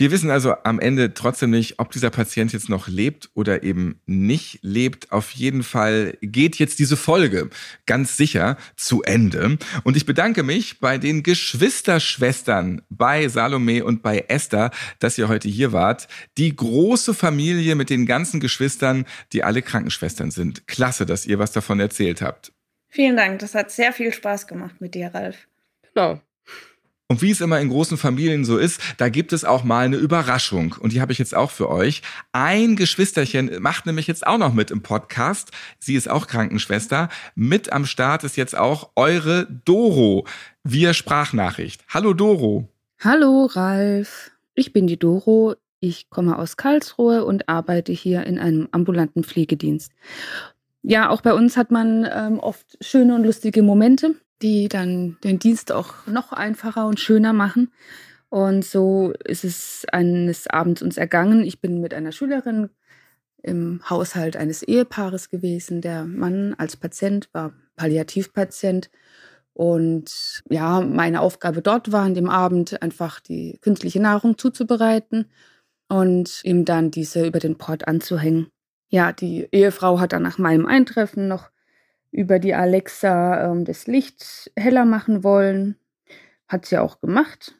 Wir 0.00 0.12
wissen 0.12 0.30
also 0.30 0.54
am 0.62 0.78
Ende 0.78 1.12
trotzdem 1.12 1.50
nicht, 1.50 1.80
ob 1.80 1.90
dieser 1.90 2.10
Patient 2.10 2.52
jetzt 2.52 2.68
noch 2.68 2.86
lebt 2.86 3.30
oder 3.34 3.64
eben 3.64 4.00
nicht 4.06 4.60
lebt. 4.62 5.10
Auf 5.10 5.32
jeden 5.32 5.64
Fall 5.64 6.16
geht 6.22 6.56
jetzt 6.60 6.78
diese 6.78 6.96
Folge 6.96 7.50
ganz 7.84 8.16
sicher 8.16 8.56
zu 8.76 9.02
Ende. 9.02 9.58
Und 9.82 9.96
ich 9.96 10.06
bedanke 10.06 10.44
mich 10.44 10.78
bei 10.78 10.98
den 10.98 11.24
Geschwisterschwestern, 11.24 12.80
bei 12.88 13.26
Salome 13.26 13.84
und 13.84 14.00
bei 14.00 14.24
Esther, 14.28 14.70
dass 15.00 15.18
ihr 15.18 15.26
heute 15.26 15.48
hier 15.48 15.72
wart. 15.72 16.06
Die 16.36 16.54
große 16.54 17.12
Familie 17.12 17.74
mit 17.74 17.90
den 17.90 18.06
ganzen 18.06 18.38
Geschwistern, 18.38 19.04
die 19.32 19.42
alle 19.42 19.62
Krankenschwestern 19.62 20.30
sind. 20.30 20.68
Klasse, 20.68 21.06
dass 21.06 21.26
ihr 21.26 21.40
was 21.40 21.50
davon 21.50 21.80
erzählt 21.80 22.22
habt. 22.22 22.52
Vielen 22.86 23.16
Dank, 23.16 23.40
das 23.40 23.56
hat 23.56 23.72
sehr 23.72 23.92
viel 23.92 24.12
Spaß 24.12 24.46
gemacht 24.46 24.80
mit 24.80 24.94
dir, 24.94 25.12
Ralf. 25.12 25.48
Genau. 25.92 26.20
Und 27.10 27.22
wie 27.22 27.30
es 27.30 27.40
immer 27.40 27.58
in 27.58 27.70
großen 27.70 27.96
Familien 27.96 28.44
so 28.44 28.58
ist, 28.58 28.82
da 28.98 29.08
gibt 29.08 29.32
es 29.32 29.42
auch 29.42 29.64
mal 29.64 29.86
eine 29.86 29.96
Überraschung. 29.96 30.74
Und 30.78 30.92
die 30.92 31.00
habe 31.00 31.10
ich 31.10 31.18
jetzt 31.18 31.34
auch 31.34 31.50
für 31.50 31.70
euch. 31.70 32.02
Ein 32.32 32.76
Geschwisterchen 32.76 33.62
macht 33.62 33.86
nämlich 33.86 34.06
jetzt 34.06 34.26
auch 34.26 34.36
noch 34.36 34.52
mit 34.52 34.70
im 34.70 34.82
Podcast. 34.82 35.50
Sie 35.78 35.94
ist 35.94 36.10
auch 36.10 36.26
Krankenschwester. 36.26 37.08
Mit 37.34 37.72
am 37.72 37.86
Start 37.86 38.24
ist 38.24 38.36
jetzt 38.36 38.54
auch 38.54 38.90
eure 38.94 39.46
Doro 39.64 40.26
via 40.64 40.92
Sprachnachricht. 40.92 41.82
Hallo 41.88 42.12
Doro. 42.12 42.68
Hallo 43.00 43.46
Ralf, 43.46 44.30
ich 44.54 44.74
bin 44.74 44.86
die 44.86 44.98
Doro. 44.98 45.54
Ich 45.80 46.10
komme 46.10 46.36
aus 46.36 46.58
Karlsruhe 46.58 47.24
und 47.24 47.48
arbeite 47.48 47.92
hier 47.92 48.26
in 48.26 48.38
einem 48.38 48.68
ambulanten 48.72 49.24
Pflegedienst. 49.24 49.92
Ja, 50.82 51.08
auch 51.08 51.22
bei 51.22 51.32
uns 51.32 51.56
hat 51.56 51.70
man 51.70 52.06
ähm, 52.12 52.38
oft 52.38 52.76
schöne 52.84 53.14
und 53.14 53.24
lustige 53.24 53.62
Momente, 53.62 54.14
die 54.42 54.68
dann 54.68 55.16
den 55.24 55.38
Dienst 55.38 55.72
auch 55.72 56.06
noch 56.06 56.32
einfacher 56.32 56.86
und 56.86 57.00
schöner 57.00 57.32
machen. 57.32 57.72
Und 58.30 58.64
so 58.64 59.12
ist 59.24 59.44
es 59.44 59.86
eines 59.90 60.46
Abends 60.48 60.82
uns 60.82 60.96
ergangen. 60.96 61.42
Ich 61.44 61.60
bin 61.60 61.80
mit 61.80 61.94
einer 61.94 62.12
Schülerin 62.12 62.70
im 63.42 63.80
Haushalt 63.88 64.36
eines 64.36 64.62
Ehepaares 64.62 65.30
gewesen. 65.30 65.80
Der 65.80 66.04
Mann 66.04 66.54
als 66.58 66.76
Patient 66.76 67.28
war 67.32 67.52
Palliativpatient. 67.76 68.90
Und 69.54 70.42
ja, 70.48 70.80
meine 70.80 71.20
Aufgabe 71.20 71.62
dort 71.62 71.90
war 71.90 72.04
an 72.04 72.14
dem 72.14 72.28
Abend 72.28 72.80
einfach 72.82 73.20
die 73.20 73.58
künstliche 73.60 74.00
Nahrung 74.00 74.38
zuzubereiten 74.38 75.26
und 75.88 76.40
ihm 76.44 76.64
dann 76.64 76.90
diese 76.90 77.26
über 77.26 77.38
den 77.38 77.58
Port 77.58 77.88
anzuhängen. 77.88 78.48
Ja, 78.88 79.12
die 79.12 79.48
Ehefrau 79.50 80.00
hat 80.00 80.12
dann 80.12 80.22
nach 80.22 80.38
meinem 80.38 80.66
Eintreffen 80.66 81.28
noch 81.28 81.50
über 82.10 82.38
die 82.38 82.54
Alexa 82.54 83.50
ähm, 83.50 83.64
das 83.64 83.86
Licht 83.86 84.50
heller 84.56 84.84
machen 84.84 85.24
wollen. 85.24 85.76
Hat 86.48 86.66
sie 86.66 86.78
auch 86.78 87.00
gemacht. 87.00 87.58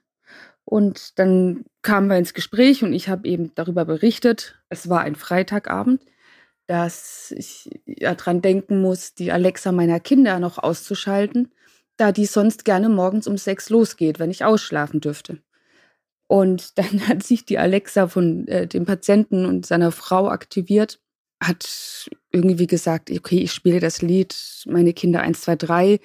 Und 0.64 1.18
dann 1.18 1.64
kamen 1.82 2.08
wir 2.08 2.18
ins 2.18 2.34
Gespräch 2.34 2.82
und 2.82 2.92
ich 2.92 3.08
habe 3.08 3.26
eben 3.26 3.54
darüber 3.54 3.84
berichtet. 3.86 4.60
Es 4.68 4.90
war 4.90 5.00
ein 5.00 5.14
Freitagabend, 5.14 6.04
dass 6.66 7.32
ich 7.36 7.70
ja 7.86 8.14
dran 8.14 8.42
denken 8.42 8.82
muss, 8.82 9.14
die 9.14 9.32
Alexa 9.32 9.72
meiner 9.72 10.00
Kinder 10.00 10.38
noch 10.38 10.58
auszuschalten, 10.58 11.52
da 11.96 12.12
die 12.12 12.26
sonst 12.26 12.66
gerne 12.66 12.90
morgens 12.90 13.26
um 13.26 13.38
sechs 13.38 13.70
losgeht, 13.70 14.18
wenn 14.18 14.30
ich 14.30 14.44
ausschlafen 14.44 15.00
dürfte. 15.00 15.38
Und 16.26 16.78
dann 16.78 17.08
hat 17.08 17.22
sich 17.22 17.46
die 17.46 17.58
Alexa 17.58 18.06
von 18.08 18.46
äh, 18.48 18.66
dem 18.66 18.84
Patienten 18.84 19.46
und 19.46 19.66
seiner 19.66 19.90
Frau 19.90 20.28
aktiviert, 20.28 21.00
hat 21.42 22.08
irgendwie 22.32 22.66
gesagt, 22.66 23.10
okay, 23.10 23.38
ich 23.38 23.52
spiele 23.52 23.80
das 23.80 24.02
Lied, 24.02 24.34
meine 24.66 24.92
Kinder 24.92 25.20
1, 25.20 25.40
2, 25.42 25.56
3, 25.56 26.00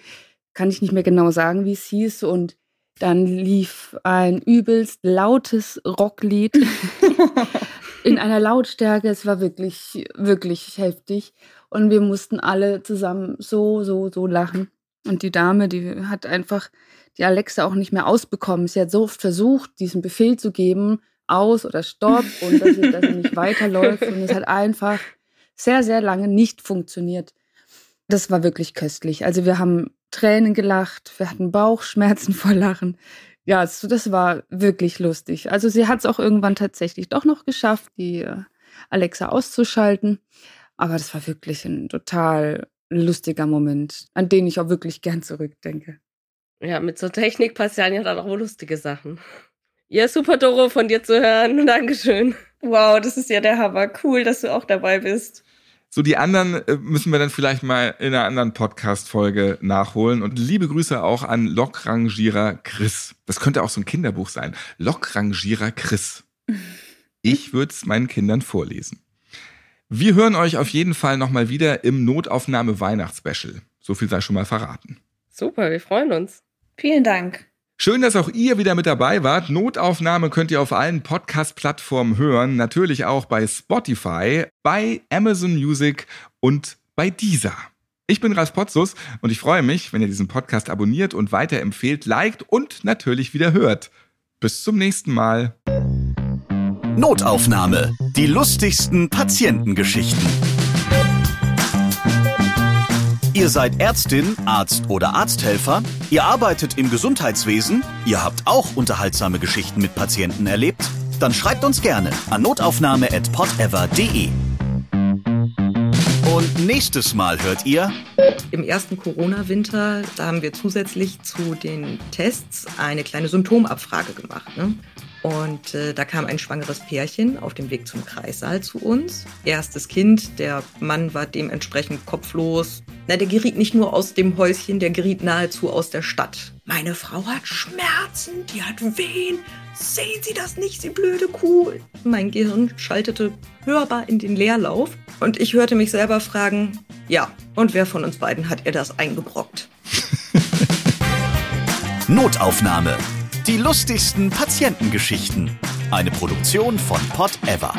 kann 0.54 0.70
ich 0.70 0.82
nicht 0.82 0.94
mehr 0.94 1.04
genau 1.04 1.32
sagen, 1.32 1.66
wie 1.66 1.74
es 1.74 1.86
hieß. 1.86 2.24
Und 2.24 2.58
dann 3.00 3.26
lief 3.26 3.98
ein 4.04 4.40
übelst 4.40 5.00
lautes 5.04 5.82
Rocklied 5.86 6.56
in 8.04 8.20
einer 8.20 8.40
Lautstärke. 8.40 9.10
Es 9.10 9.26
war 9.26 9.40
wirklich, 9.40 10.06
wirklich 10.16 10.78
heftig. 10.78 11.34
Und 11.70 11.90
wir 11.90 12.02
mussten 12.02 12.40
alle 12.40 12.84
zusammen 12.84 13.36
so, 13.40 13.84
so, 13.84 14.12
so 14.12 14.28
lachen. 14.28 14.70
Und 15.08 15.24
die 15.24 15.32
Dame, 15.32 15.68
die 15.68 16.06
hat 16.06 16.26
einfach 16.26 16.70
die 17.18 17.26
Alexa 17.26 17.66
auch 17.66 17.74
nicht 17.74 17.92
mehr 17.92 18.08
ausbekommen. 18.08 18.68
Sie 18.68 18.80
hat 18.80 18.92
so 18.92 19.04
oft 19.04 19.20
versucht, 19.20 19.72
diesen 19.80 20.02
Befehl 20.02 20.38
zu 20.38 20.52
geben, 20.52 21.00
aus 21.28 21.66
oder 21.66 21.84
stopp 21.84 22.26
und 22.42 22.62
dass 22.62 22.76
sie, 22.76 22.92
dass 22.92 23.02
sie 23.02 23.14
nicht 23.14 23.36
weiterläuft. 23.36 24.04
Und 24.04 24.22
es 24.22 24.34
hat 24.34 24.48
einfach 24.48 25.00
sehr, 25.56 25.84
sehr 25.84 26.02
lange 26.02 26.28
nicht 26.28 26.62
funktioniert. 26.62 27.34
Das 28.08 28.30
war 28.30 28.44
wirklich 28.44 28.74
köstlich. 28.74 29.26
Also 29.26 29.46
wir 29.46 29.60
haben 29.60 29.94
Tränen 30.12 30.54
gelacht, 30.54 31.14
wir 31.18 31.30
hatten 31.30 31.52
Bauchschmerzen 31.52 32.34
vor 32.34 32.54
Lachen. 32.54 32.98
Ja, 33.46 33.62
das 33.62 34.12
war 34.12 34.44
wirklich 34.50 35.00
lustig. 35.00 35.52
Also 35.52 35.68
sie 35.68 35.88
hat 35.88 36.00
es 36.00 36.06
auch 36.06 36.20
irgendwann 36.20 36.56
tatsächlich 36.56 37.10
doch 37.10 37.26
noch 37.26 37.46
geschafft, 37.46 37.92
die 37.98 38.22
äh, 38.22 38.38
Alexa 38.90 39.28
auszuschalten. 39.30 40.20
Aber 40.78 40.94
das 40.94 41.14
war 41.14 41.28
wirklich 41.28 41.66
ein 41.66 41.90
total 41.90 42.68
lustiger 42.90 43.46
Moment, 43.46 44.08
an 44.14 44.30
den 44.30 44.48
ich 44.48 44.60
auch 44.60 44.70
wirklich 44.70 45.02
gern 45.02 45.22
zurückdenke. 45.22 46.00
Ja, 46.62 46.80
mit 46.80 46.98
so 46.98 47.10
Technik 47.10 47.56
passieren 47.56 47.94
ja 47.94 48.04
dann 48.04 48.20
auch 48.20 48.36
lustige 48.36 48.78
Sachen. 48.78 49.20
Ja, 49.90 50.08
super, 50.08 50.38
Doro, 50.38 50.70
von 50.70 50.88
dir 50.88 51.04
zu 51.04 51.20
hören. 51.20 51.66
Dankeschön. 51.68 52.36
Wow, 52.64 53.02
das 53.02 53.18
ist 53.18 53.30
ja 53.30 53.42
der 53.42 53.58
Hammer. 53.58 53.92
Cool, 54.04 54.24
dass 54.24 54.42
du 54.42 54.54
auch 54.54 54.64
dabei 54.64 55.00
bist. 55.00 55.44
So, 55.90 56.02
die 56.02 56.18
anderen 56.18 56.66
äh, 56.68 56.78
müssen 56.78 57.12
wir 57.12 57.20
dann 57.20 57.30
vielleicht 57.30 57.62
mal 57.62 57.94
in 58.00 58.08
einer 58.08 58.24
anderen 58.24 58.54
Podcast-Folge 58.54 59.60
nachholen. 59.62 60.24
Und 60.24 60.40
liebe 60.40 60.68
Grüße 60.68 61.04
auch 61.04 61.24
an 61.24 61.46
Lokrangierer 61.46 62.56
Chris. 62.56 63.16
Das 63.26 63.40
könnte 63.40 63.62
auch 63.62 63.70
so 63.70 63.82
ein 63.82 63.86
Kinderbuch 63.86 64.30
sein. 64.30 64.56
Lokrangierer 64.78 65.72
Chris. 65.72 66.24
Ich 67.26 67.54
würde 67.54 67.72
es 67.72 67.86
meinen 67.86 68.10
Kindern 68.10 68.42
vorlesen. 68.42 69.00
Wir 69.88 70.14
hören 70.14 70.36
euch 70.36 70.58
auf 70.58 70.68
jeden 70.68 70.94
Fall 70.94 71.18
nochmal 71.18 71.48
wieder 71.48 71.86
im 71.86 72.04
Notaufnahme 72.04 72.82
Weihnachtsspecial. 72.82 73.62
So 73.80 73.96
viel 73.96 74.10
sei 74.10 74.20
schon 74.20 74.34
mal 74.34 74.44
verraten. 74.44 74.98
Super, 75.30 75.72
wir 75.72 75.80
freuen 75.80 76.12
uns. 76.12 76.44
Vielen 76.76 77.06
Dank. 77.06 77.46
Schön, 77.86 78.02
dass 78.02 78.16
auch 78.16 78.30
ihr 78.30 78.58
wieder 78.58 78.76
mit 78.76 78.86
dabei 78.86 79.24
wart. 79.24 79.50
Notaufnahme 79.50 80.30
könnt 80.30 80.52
ihr 80.52 80.62
auf 80.62 80.72
allen 80.72 81.04
Podcast-Plattformen 81.04 82.16
hören. 82.16 82.56
Natürlich 82.56 83.04
auch 83.04 83.26
bei 83.26 83.46
Spotify, 83.46 84.46
bei 84.64 85.02
Amazon 85.10 85.56
Music 85.56 86.08
und 86.40 86.78
bei 86.96 87.10
Deezer. 87.10 87.58
Ich 88.08 88.22
bin 88.22 88.32
Ralf 88.32 88.54
Potzus 88.54 88.96
und 89.20 89.32
ich 89.32 89.40
freue 89.42 89.64
mich, 89.64 89.92
wenn 89.92 90.00
ihr 90.00 90.08
diesen 90.08 90.30
Podcast 90.30 90.70
abonniert 90.70 91.14
und 91.14 91.34
weiterempfehlt, 91.34 92.06
liked 92.06 92.46
und 92.48 92.86
natürlich 92.86 93.34
wieder 93.34 93.52
hört. 93.52 93.92
Bis 94.40 94.64
zum 94.64 94.78
nächsten 94.78 95.12
Mal. 95.12 95.58
Notaufnahme. 96.96 97.92
Die 98.16 98.28
lustigsten 98.28 99.10
Patientengeschichten. 99.10 100.53
Ihr 103.36 103.50
seid 103.50 103.82
Ärztin, 103.82 104.38
Arzt 104.46 104.84
oder 104.90 105.16
Arzthelfer? 105.16 105.82
Ihr 106.12 106.24
arbeitet 106.24 106.78
im 106.78 106.92
Gesundheitswesen? 106.92 107.84
Ihr 108.06 108.24
habt 108.24 108.44
auch 108.46 108.76
unterhaltsame 108.76 109.40
Geschichten 109.40 109.82
mit 109.82 109.96
Patienten 109.96 110.46
erlebt? 110.46 110.88
Dann 111.20 111.34
schreibt 111.34 111.64
uns 111.64 111.82
gerne 111.82 112.12
an 112.30 112.44
notaufnahme.podever.de. 112.44 114.30
Und 116.32 116.66
nächstes 116.68 117.16
Mal 117.16 117.42
hört 117.42 117.66
ihr 117.66 117.92
Im 118.52 118.64
ersten 118.64 118.98
Corona-Winter, 118.98 120.04
da 120.16 120.28
haben 120.28 120.44
wir 120.44 120.54
zusätzlich 120.54 121.20
zu 121.24 121.56
den 121.56 121.98
Tests 122.12 122.68
eine 122.78 123.04
kleine 123.04 123.30
Symptomabfrage 123.30 124.14
gemacht. 124.14 124.56
Ne? 124.58 124.76
Und 125.24 125.74
äh, 125.74 125.96
da 125.96 126.06
kam 126.06 126.26
ein 126.26 126.38
schwangeres 126.38 126.82
Pärchen 126.82 127.40
auf 127.40 127.56
dem 127.56 127.72
Weg 127.72 127.88
zum 127.88 128.06
Kreissaal 128.06 128.62
zu 128.62 128.78
uns. 128.78 129.26
Erstes 129.44 129.88
Kind, 129.88 130.38
der 130.38 130.62
Mann 130.80 131.16
war 131.16 131.26
dementsprechend 131.26 132.06
kopflos. 132.06 132.84
Na, 133.08 133.18
der 133.18 133.28
geriet 133.28 133.58
nicht 133.58 133.74
nur 133.74 133.94
aus 133.94 134.14
dem 134.14 134.38
Häuschen, 134.38 134.80
der 134.80 134.90
geriet 134.90 135.24
nahezu 135.24 135.70
aus 135.70 135.90
der 135.90 136.02
Stadt. 136.02 136.54
Meine 136.64 136.96
Frau 136.96 137.26
hat 137.26 137.46
Schmerzen, 137.46 138.46
die 138.54 138.64
hat 138.64 138.82
Wehen. 138.98 139.40
Sehen 139.76 140.22
Sie 140.22 140.34
das 140.34 140.56
nicht, 140.56 140.82
Sie 140.82 140.90
blöde 140.90 141.28
Kuh? 141.28 141.74
Mein 142.06 142.32
Gehirn 142.32 142.72
schaltete 142.78 143.34
hörbar 143.66 144.08
in 144.08 144.20
den 144.20 144.36
Leerlauf 144.36 144.92
und 145.20 145.42
ich 145.42 145.54
hörte 145.54 145.76
mich 145.76 145.92
selber 145.92 146.22
fragen, 146.22 146.80
ja, 147.10 147.30
und 147.56 147.74
wer 147.74 147.86
von 147.86 148.06
uns 148.06 148.18
beiden 148.18 148.50
hat 148.50 148.66
ihr 148.66 148.72
das 148.72 148.98
eingebrockt? 148.98 149.68
Notaufnahme. 152.08 152.98
Die 153.48 153.58
lustigsten 153.58 154.30
Patientengeschichten. 154.30 155.58
Eine 155.92 156.12
Produktion 156.12 156.80
von 156.80 157.02
Pot 157.10 157.32
Ever. 157.46 157.74